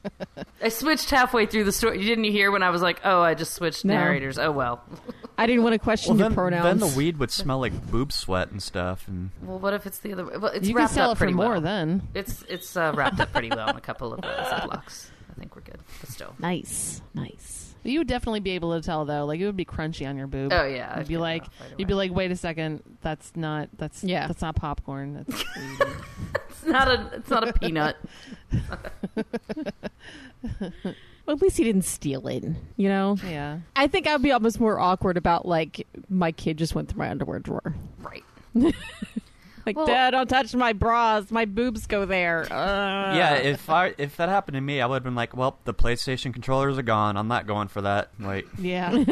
I 0.62 0.68
switched 0.68 1.10
halfway 1.10 1.46
through 1.46 1.64
the 1.64 1.72
story. 1.72 1.98
Didn't 1.98 2.22
you 2.22 2.30
hear 2.30 2.52
when 2.52 2.62
I 2.62 2.70
was 2.70 2.82
like, 2.82 3.00
"Oh, 3.02 3.20
I 3.20 3.34
just 3.34 3.54
switched 3.54 3.84
No. 3.84 3.94
narrators." 3.94 4.38
Oh 4.38 4.52
well. 4.52 4.80
I 5.38 5.46
didn't 5.46 5.64
want 5.64 5.72
to 5.72 5.80
question 5.80 6.12
Well, 6.12 6.18
your 6.20 6.28
then, 6.28 6.34
pronouns. 6.36 6.64
then 6.64 6.78
the 6.90 6.96
weed 6.96 7.16
would 7.16 7.32
smell 7.32 7.58
like 7.58 7.72
boob 7.90 8.12
sweat 8.12 8.52
and 8.52 8.62
stuff. 8.62 9.08
And 9.08 9.30
Well, 9.42 9.58
what 9.58 9.74
if 9.74 9.86
it's 9.86 9.98
the 9.98 10.12
other? 10.12 10.24
way? 10.24 10.36
Well, 10.36 10.52
it's 10.52 10.68
You 10.68 10.74
can 10.74 10.82
wrapped 10.82 10.94
sell 10.94 11.10
up 11.10 11.16
it 11.16 11.18
for 11.18 11.24
pretty 11.24 11.34
more 11.34 11.52
well. 11.54 11.60
then. 11.62 12.02
It's 12.14 12.44
it's 12.48 12.76
uh, 12.76 12.92
wrapped 12.94 13.18
up 13.18 13.32
pretty 13.32 13.50
well 13.50 13.70
in 13.70 13.76
a 13.76 13.80
couple 13.80 14.12
of 14.12 14.20
uh, 14.22 14.44
ziplocs. 14.60 15.08
I 15.30 15.34
think 15.40 15.56
we're 15.56 15.62
good, 15.62 15.80
but 16.00 16.10
still. 16.10 16.34
Nice, 16.38 17.02
nice. 17.12 17.71
You 17.84 17.98
would 18.00 18.08
definitely 18.08 18.40
be 18.40 18.52
able 18.52 18.78
to 18.78 18.84
tell 18.84 19.04
though. 19.04 19.24
Like 19.26 19.40
it 19.40 19.46
would 19.46 19.56
be 19.56 19.64
crunchy 19.64 20.08
on 20.08 20.16
your 20.16 20.26
boob. 20.26 20.52
Oh 20.52 20.64
yeah, 20.64 20.98
You'd 20.98 21.08
be 21.08 21.16
like, 21.16 21.42
off 21.42 21.50
you'd 21.78 21.88
be 21.88 21.94
like, 21.94 22.12
wait 22.12 22.30
a 22.30 22.36
second, 22.36 22.82
that's 23.00 23.32
not 23.34 23.68
that's 23.76 24.04
Yeah. 24.04 24.26
that's 24.28 24.42
not 24.42 24.54
popcorn. 24.56 25.24
That's 25.26 25.44
it's 26.50 26.64
not 26.64 26.88
a 26.88 27.10
it's 27.14 27.30
not 27.30 27.48
a 27.48 27.52
peanut. 27.52 27.96
Well, 31.24 31.36
at 31.36 31.42
least 31.42 31.56
he 31.56 31.62
didn't 31.62 31.82
steal 31.82 32.26
it. 32.26 32.42
You 32.76 32.88
know. 32.88 33.16
yeah. 33.24 33.60
I 33.76 33.86
think 33.86 34.08
I'd 34.08 34.22
be 34.22 34.32
almost 34.32 34.58
more 34.58 34.80
awkward 34.80 35.16
about 35.16 35.46
like 35.46 35.86
my 36.08 36.32
kid 36.32 36.58
just 36.58 36.74
went 36.74 36.88
through 36.88 36.98
my 36.98 37.10
underwear 37.10 37.38
drawer. 37.38 37.76
Right. 38.00 38.24
Like, 39.66 39.76
Well- 39.76 39.86
Dad, 39.86 40.10
don't 40.10 40.28
touch 40.28 40.54
my 40.54 40.72
bras. 40.72 41.30
My 41.30 41.44
boobs 41.44 41.86
go 41.86 42.04
there. 42.04 42.42
Uh. 42.52 43.14
yeah, 43.14 43.34
if 43.34 43.68
I 43.70 43.94
if 43.98 44.16
that 44.16 44.28
happened 44.28 44.54
to 44.56 44.60
me, 44.60 44.80
I 44.80 44.86
would 44.86 44.96
have 44.96 45.02
been 45.04 45.14
like, 45.14 45.36
well, 45.36 45.58
the 45.64 45.74
PlayStation 45.74 46.32
controllers 46.32 46.78
are 46.78 46.82
gone. 46.82 47.16
I'm 47.16 47.28
not 47.28 47.46
going 47.46 47.68
for 47.68 47.82
that. 47.82 48.10
Like, 48.18 48.46
Yeah. 48.58 48.92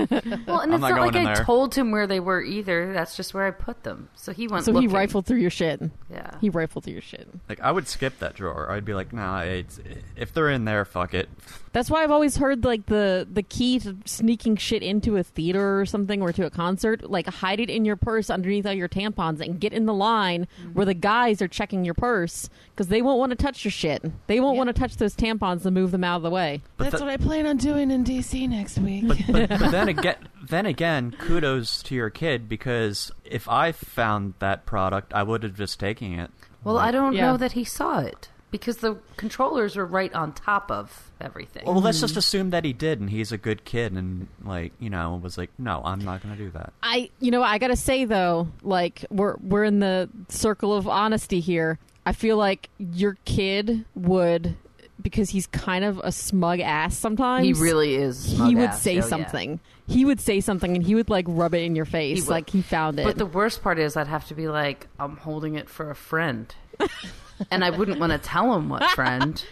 Well, 0.46 0.60
and 0.60 0.72
I'm 0.72 0.74
it's 0.74 0.80
not 0.80 0.90
not, 0.90 1.00
like 1.00 1.16
I 1.16 1.24
there. 1.34 1.44
told 1.44 1.74
him 1.74 1.90
where 1.92 2.06
they 2.06 2.20
were 2.20 2.42
either. 2.42 2.92
That's 2.92 3.16
just 3.16 3.34
where 3.34 3.46
I 3.46 3.50
put 3.50 3.82
them. 3.84 4.08
So 4.14 4.32
he 4.32 4.48
went. 4.48 4.64
So 4.64 4.72
looking. 4.72 4.88
he 4.90 4.94
rifled 4.96 5.26
through 5.26 5.38
your 5.38 5.50
shit. 5.50 5.80
Yeah. 6.10 6.30
He 6.40 6.48
rifled 6.50 6.84
through 6.84 6.94
your 6.94 7.02
shit. 7.02 7.28
like 7.48 7.60
I 7.60 7.70
would 7.70 7.86
skip 7.88 8.18
that 8.18 8.34
drawer. 8.34 8.70
I'd 8.70 8.84
be 8.84 8.94
like, 8.94 9.12
nah, 9.12 9.40
it's, 9.40 9.78
if 10.16 10.32
they're 10.32 10.50
in 10.50 10.64
there, 10.64 10.84
fuck 10.84 11.14
it. 11.14 11.28
That's 11.72 11.88
why 11.88 12.02
I've 12.02 12.10
always 12.10 12.36
heard 12.36 12.64
like 12.64 12.86
the 12.86 13.26
the 13.30 13.44
key 13.44 13.78
to 13.80 13.96
sneaking 14.04 14.56
shit 14.56 14.82
into 14.82 15.16
a 15.16 15.22
theater 15.22 15.80
or 15.80 15.86
something 15.86 16.20
or 16.20 16.32
to 16.32 16.44
a 16.46 16.50
concert, 16.50 17.08
like 17.08 17.26
hide 17.28 17.60
it 17.60 17.70
in 17.70 17.84
your 17.84 17.94
purse 17.96 18.28
underneath 18.28 18.66
all 18.66 18.72
your 18.72 18.88
tampons 18.88 19.40
and 19.40 19.60
get 19.60 19.72
in 19.72 19.86
the 19.86 19.94
line 19.94 20.48
mm-hmm. 20.60 20.72
where 20.72 20.84
the 20.84 20.94
guys 20.94 21.40
are 21.40 21.46
checking 21.46 21.84
your 21.84 21.94
purse 21.94 22.50
because 22.70 22.88
they 22.88 23.00
won't 23.02 23.20
want 23.20 23.30
to 23.30 23.36
touch 23.36 23.64
your 23.64 23.70
shit. 23.70 24.02
They 24.26 24.40
won't 24.40 24.56
Yeah. 24.56 24.64
want 24.64 24.68
to 24.74 24.80
touch 24.80 24.96
those 24.96 25.14
tampons 25.14 25.64
and 25.64 25.74
move 25.74 25.92
them 25.92 26.02
out 26.02 26.16
of 26.16 26.22
the 26.22 26.30
way. 26.30 26.60
But 26.76 26.84
That's 26.90 26.98
the- 26.98 27.04
what 27.04 27.12
I 27.12 27.16
plan 27.16 27.46
on 27.46 27.56
doing 27.56 27.92
in 27.92 28.02
DC 28.04 28.48
next 28.48 28.78
week. 28.78 29.06
But, 29.06 29.18
but, 29.30 29.48
but 29.60 29.70
then 29.70 29.88
again, 29.96 30.16
then 30.42 30.66
again, 30.66 31.14
kudos 31.20 31.84
to 31.84 31.94
your 31.94 32.10
kid 32.10 32.48
because 32.48 33.12
if 33.24 33.48
I 33.48 33.70
found 33.70 34.34
that 34.40 34.66
product, 34.66 35.14
I 35.14 35.22
would 35.22 35.44
have 35.44 35.54
just 35.56 35.78
taken 35.78 36.18
it. 36.18 36.30
Well, 36.64 36.78
I 36.78 36.90
don't 36.90 37.12
Yeah. 37.12 37.30
know 37.32 37.36
that 37.36 37.52
he 37.52 37.62
saw 37.62 38.00
it 38.00 38.28
because 38.50 38.78
the 38.78 38.96
controllers 39.16 39.76
are 39.76 39.86
right 39.86 40.12
on 40.14 40.32
top 40.32 40.70
of 40.70 41.10
everything. 41.20 41.64
Well, 41.66 41.80
let's 41.80 42.00
just 42.00 42.16
assume 42.16 42.50
that 42.50 42.64
he 42.64 42.72
did, 42.72 43.00
and 43.00 43.08
he's 43.10 43.32
a 43.32 43.38
good 43.38 43.64
kid, 43.64 43.92
and 43.92 44.26
like 44.44 44.72
you 44.78 44.90
know, 44.90 45.20
was 45.22 45.38
like, 45.38 45.50
no, 45.58 45.80
I'm 45.84 46.00
not 46.00 46.22
going 46.22 46.36
to 46.36 46.42
do 46.44 46.50
that. 46.50 46.72
I, 46.82 47.10
you 47.20 47.30
know, 47.30 47.42
I 47.42 47.58
gotta 47.58 47.76
say 47.76 48.04
though, 48.04 48.48
like 48.62 49.04
we're 49.10 49.36
we're 49.36 49.64
in 49.64 49.80
the 49.80 50.08
circle 50.28 50.74
of 50.74 50.88
honesty 50.88 51.40
here. 51.40 51.78
I 52.06 52.12
feel 52.12 52.36
like 52.38 52.68
your 52.78 53.16
kid 53.26 53.84
would, 53.94 54.56
because 55.02 55.30
he's 55.30 55.46
kind 55.46 55.84
of 55.84 56.00
a 56.02 56.10
smug 56.10 56.60
ass 56.60 56.96
sometimes. 56.96 57.46
he 57.46 57.52
really 57.52 57.94
is. 57.94 58.24
he 58.24 58.36
smug 58.36 58.54
would 58.54 58.64
ass. 58.70 58.82
say 58.82 58.92
Oh, 58.92 58.94
yeah. 58.96 59.00
something. 59.02 59.60
He 59.86 60.04
would 60.04 60.20
say 60.20 60.40
something, 60.40 60.74
and 60.76 60.84
he 60.84 60.94
would 60.94 61.10
like 61.10 61.24
rub 61.28 61.52
it 61.52 61.62
in 61.62 61.74
your 61.76 61.84
face, 61.84 62.24
He 62.24 62.30
like 62.30 62.48
he 62.50 62.62
found 62.62 62.98
it. 63.00 63.04
But 63.04 63.18
the 63.18 63.26
worst 63.26 63.60
part 63.62 63.78
is, 63.78 63.96
I'd 63.96 64.06
have 64.06 64.26
to 64.28 64.34
be 64.34 64.46
like, 64.48 64.86
I'm 65.00 65.16
holding 65.16 65.56
it 65.56 65.68
for 65.68 65.90
a 65.90 65.94
friend, 65.96 66.52
and 67.50 67.64
I 67.64 67.70
wouldn't 67.70 68.00
want 68.00 68.12
to 68.12 68.18
tell 68.18 68.54
him 68.54 68.68
what 68.68 68.82
friend. 68.90 69.42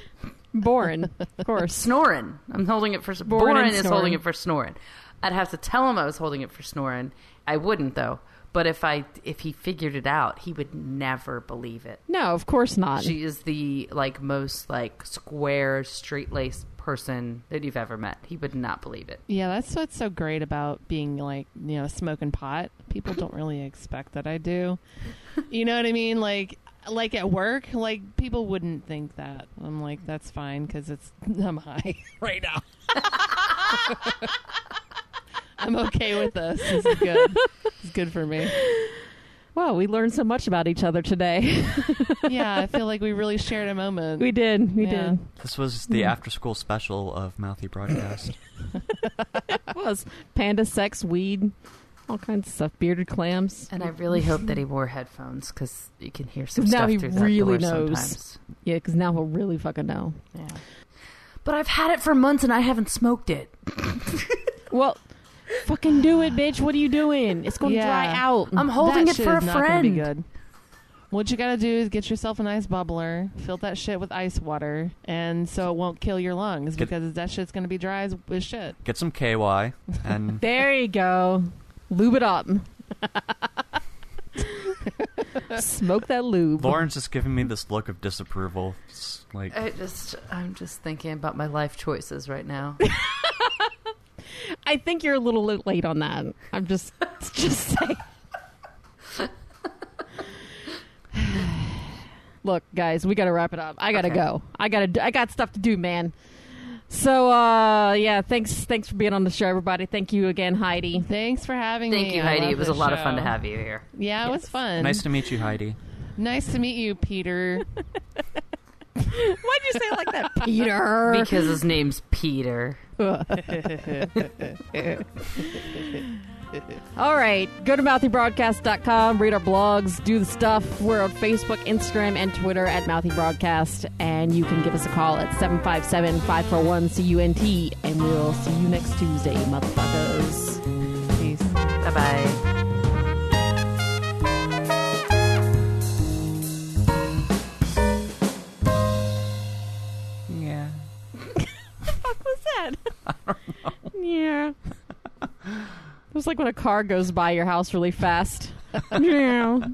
Boring, 0.54 1.04
of 1.20 1.28
course. 1.46 1.74
Snoring. 1.74 2.38
I'm 2.52 2.66
holding 2.66 2.94
it 2.94 3.02
for 3.04 3.14
Boren 3.24 3.66
is 3.66 3.86
holding 3.86 4.12
it 4.12 4.22
for 4.22 4.32
snoring. 4.32 4.74
I'd 5.22 5.32
have 5.32 5.50
to 5.50 5.56
tell 5.56 5.88
him 5.88 5.98
I 5.98 6.04
was 6.06 6.16
holding 6.16 6.42
it 6.42 6.50
for 6.50 6.62
snoring. 6.62 7.12
I 7.46 7.56
wouldn't 7.56 7.94
though. 7.94 8.20
But 8.52 8.66
if 8.66 8.82
I 8.82 9.04
if 9.24 9.40
he 9.40 9.52
figured 9.52 9.94
it 9.94 10.06
out, 10.06 10.40
he 10.40 10.52
would 10.52 10.74
never 10.74 11.40
believe 11.40 11.84
it. 11.84 12.00
No, 12.08 12.32
of 12.34 12.46
course 12.46 12.76
not. 12.78 13.04
She 13.04 13.22
is 13.22 13.40
the 13.40 13.88
like 13.92 14.22
most 14.22 14.70
like 14.70 15.04
square, 15.04 15.84
straight 15.84 16.32
laced 16.32 16.66
person 16.78 17.42
that 17.50 17.62
you've 17.62 17.76
ever 17.76 17.98
met. 17.98 18.16
He 18.26 18.38
would 18.38 18.54
not 18.54 18.80
believe 18.80 19.10
it. 19.10 19.20
Yeah, 19.26 19.48
that's 19.48 19.76
what's 19.76 19.96
so 19.96 20.08
great 20.08 20.42
about 20.42 20.88
being 20.88 21.18
like, 21.18 21.46
you 21.54 21.76
know, 21.78 21.86
smoking 21.88 22.32
pot. 22.32 22.70
People 22.88 23.12
don't 23.12 23.34
really 23.34 23.60
expect 23.62 24.12
that 24.12 24.26
I 24.26 24.38
do. 24.38 24.78
You 25.50 25.66
know 25.66 25.76
what 25.76 25.84
I 25.84 25.92
mean? 25.92 26.18
Like 26.18 26.58
like 26.92 27.14
at 27.14 27.30
work, 27.30 27.68
like 27.72 28.16
people 28.16 28.46
wouldn't 28.46 28.86
think 28.86 29.16
that. 29.16 29.46
I'm 29.62 29.82
like 29.82 30.04
that's 30.06 30.30
fine 30.30 30.66
cuz 30.66 30.90
it's 30.90 31.12
I'm 31.42 31.56
high 31.58 31.96
right 32.20 32.42
now. 32.42 32.62
I'm 35.58 35.76
okay 35.76 36.18
with 36.18 36.34
this. 36.34 36.60
This 36.60 36.86
is 36.86 36.98
good. 36.98 37.36
It's 37.82 37.92
good 37.92 38.12
for 38.12 38.24
me. 38.26 38.48
Wow, 39.54 39.74
we 39.74 39.88
learned 39.88 40.14
so 40.14 40.22
much 40.22 40.46
about 40.46 40.68
each 40.68 40.84
other 40.84 41.02
today. 41.02 41.64
Yeah, 42.28 42.58
I 42.60 42.66
feel 42.68 42.86
like 42.86 43.00
we 43.00 43.12
really 43.12 43.38
shared 43.38 43.68
a 43.68 43.74
moment. 43.74 44.20
we 44.22 44.30
did. 44.30 44.76
We 44.76 44.84
Yeah. 44.86 45.10
did. 45.10 45.18
This 45.42 45.58
was 45.58 45.86
the 45.86 46.04
after-school 46.04 46.54
special 46.54 47.12
of 47.12 47.36
Mouthy 47.40 47.66
Broadcast. 47.66 48.30
It 49.48 49.60
was 49.74 50.06
panda 50.36 50.64
sex, 50.64 51.04
weed, 51.04 51.50
all 52.08 52.18
kinds 52.18 52.48
of 52.48 52.54
stuff. 52.54 52.72
Bearded 52.78 53.06
clams. 53.06 53.68
And 53.70 53.82
I 53.82 53.88
really 53.88 54.22
hope 54.22 54.42
that 54.42 54.56
he 54.58 54.64
wore 54.64 54.86
headphones 54.88 55.52
because 55.52 55.90
you 55.98 56.10
can 56.10 56.26
hear 56.28 56.46
some 56.46 56.64
'Cause 56.64 56.72
now 56.72 56.78
stuff 56.78 56.90
he 56.90 56.98
through 56.98 57.10
that 57.12 57.20
really 57.24 57.58
door 57.58 57.70
knows. 57.72 57.98
sometimes. 57.98 58.38
Yeah, 58.64 58.74
because 58.76 58.94
now 58.94 59.12
he'll 59.12 59.24
really 59.24 59.58
fucking 59.58 59.86
know. 59.86 60.14
Yeah. 60.34 60.48
But 61.44 61.54
I've 61.54 61.68
had 61.68 61.90
it 61.90 62.00
for 62.00 62.14
months 62.14 62.44
and 62.44 62.52
I 62.52 62.60
haven't 62.60 62.88
smoked 62.90 63.30
it. 63.30 63.54
Well, 64.70 64.98
fucking 65.64 66.02
do 66.02 66.20
it, 66.20 66.34
bitch. 66.36 66.60
What 66.60 66.74
are 66.74 66.78
you 66.78 66.90
doing? 66.90 67.46
It's 67.46 67.56
going 67.56 67.72
to 67.72 67.78
Yeah. 67.78 67.86
dry 67.86 68.14
out. 68.14 68.48
I'm 68.54 68.68
holding 68.68 69.06
That 69.06 69.12
it 69.12 69.16
shit 69.16 69.24
for 69.24 69.34
a 69.34 69.38
is 69.38 69.44
not 69.46 69.54
gonna 69.54 69.80
Be 69.80 69.94
friend. 69.98 70.16
good. 70.18 70.24
What 71.08 71.30
you 71.30 71.38
gotta 71.38 71.56
do 71.56 71.66
is 71.66 71.88
get 71.88 72.10
yourself 72.10 72.38
an 72.38 72.46
ice 72.46 72.66
bubbler, 72.66 73.30
fill 73.38 73.56
that 73.58 73.78
shit 73.78 73.98
with 73.98 74.12
ice 74.12 74.38
water, 74.38 74.90
and 75.06 75.48
so 75.48 75.70
it 75.70 75.76
won't 75.78 76.00
kill 76.00 76.20
your 76.20 76.34
lungs 76.34 76.76
Get- 76.76 76.90
because 76.90 77.14
that 77.14 77.30
shit's 77.30 77.50
gonna 77.50 77.66
be 77.66 77.78
dry 77.78 78.02
as, 78.02 78.14
as 78.30 78.44
shit. 78.44 78.76
Get 78.84 78.98
some 78.98 79.10
KY, 79.10 79.72
and 80.04 80.38
There 80.42 80.74
you 80.74 80.86
go. 80.86 81.44
Lube 81.90 82.14
it 82.14 82.22
up. 82.22 82.46
Smoke 85.60 86.06
that 86.08 86.24
lube. 86.24 86.64
Lauren's 86.64 86.94
just 86.94 87.10
giving 87.10 87.34
me 87.34 87.42
this 87.42 87.70
look 87.70 87.88
of 87.88 88.00
disapproval. 88.00 88.74
It's 88.88 89.24
like, 89.32 89.56
I 89.56 89.70
just 89.70 90.14
I'm 90.30 90.54
just 90.54 90.82
thinking 90.82 91.12
about 91.12 91.36
my 91.36 91.46
life 91.46 91.76
choices 91.76 92.28
right 92.28 92.46
now. 92.46 92.76
I 94.66 94.76
think 94.76 95.02
you're 95.02 95.14
a 95.14 95.18
little 95.20 95.44
late 95.64 95.84
on 95.84 95.98
that. 96.00 96.26
I'm 96.52 96.66
just 96.66 96.92
just 97.32 97.76
saying. 97.78 97.96
Look, 102.44 102.62
guys, 102.74 103.06
we 103.06 103.14
got 103.14 103.24
to 103.26 103.32
wrap 103.32 103.52
it 103.52 103.58
up. 103.58 103.76
I 103.78 103.92
got 103.92 104.02
to 104.02 104.08
Okay. 104.08 104.14
go. 104.16 104.42
I 104.58 104.68
got 104.68 104.94
to 104.94 105.04
I 105.04 105.10
got 105.10 105.30
stuff 105.30 105.52
to 105.52 105.58
do, 105.58 105.76
man. 105.76 106.12
So 106.90 107.30
uh 107.30 107.92
yeah, 107.92 108.22
thanks 108.22 108.52
thanks 108.64 108.88
for 108.88 108.94
being 108.94 109.12
on 109.12 109.24
the 109.24 109.30
show 109.30 109.46
everybody. 109.46 109.86
Thank 109.86 110.12
you 110.12 110.28
again, 110.28 110.54
Heidi. 110.54 111.00
Thanks 111.00 111.44
for 111.44 111.54
having 111.54 111.90
me. 111.90 111.96
Thank 112.02 112.14
you, 112.14 112.22
Heidi. 112.22 112.46
It 112.46 112.58
was 112.58 112.68
a 112.68 112.72
this 112.72 112.78
lot 112.78 112.92
of 112.92 113.00
fun 113.00 113.16
to 113.16 113.22
have 113.22 113.44
you 113.44 113.56
here. 113.58 113.82
Yeah, 113.98 114.26
it 114.26 114.30
was 114.30 114.48
fun. 114.48 114.82
nice 114.82 115.02
to 115.02 115.08
meet 115.08 115.30
you, 115.30 115.38
Heidi. 115.38 115.76
Nice 116.16 116.50
to 116.52 116.58
meet 116.58 116.76
you, 116.76 116.94
Peter. 116.94 117.62
Why'd 118.94 119.06
you 119.64 119.72
say 119.72 119.80
it 119.82 119.96
like 119.96 120.12
that, 120.12 120.32
Peter? 120.44 121.14
Because 121.16 121.46
his 121.46 121.62
name's 121.62 122.02
Peter. 122.10 122.76
All 126.96 127.14
right, 127.14 127.48
go 127.64 127.76
to 127.76 127.82
mouthybroadcast.com, 127.82 129.18
read 129.18 129.34
our 129.34 129.40
blogs, 129.40 130.02
do 130.04 130.18
the 130.18 130.24
stuff. 130.24 130.80
We're 130.80 131.02
on 131.02 131.10
Facebook, 131.12 131.58
Instagram, 131.66 132.16
and 132.16 132.34
Twitter 132.34 132.64
at 132.66 132.86
Mouthy 132.86 133.10
Broadcast, 133.10 133.84
and 133.98 134.34
you 134.34 134.44
can 134.44 134.62
give 134.62 134.74
us 134.74 134.86
a 134.86 134.88
call 134.90 135.16
at 135.16 135.28
757-541-CUNT, 135.36 137.74
and 137.84 138.02
we'll 138.02 138.32
see 138.34 138.52
you 138.52 138.68
next 138.68 138.98
Tuesday, 138.98 139.34
motherfuckers. 139.44 140.58
Peace. 141.20 141.42
Bye 141.42 141.90
bye. 141.90 142.54
Yeah. 150.28 150.68
What 152.02 152.16
was 152.24 152.38
that? 152.56 152.74
Yeah 154.00 154.52
was 156.18 156.26
like 156.26 156.36
when 156.36 156.48
a 156.48 156.52
car 156.52 156.82
goes 156.82 157.12
by 157.12 157.30
your 157.30 157.44
house 157.44 157.72
really 157.72 157.92
fast. 157.92 158.50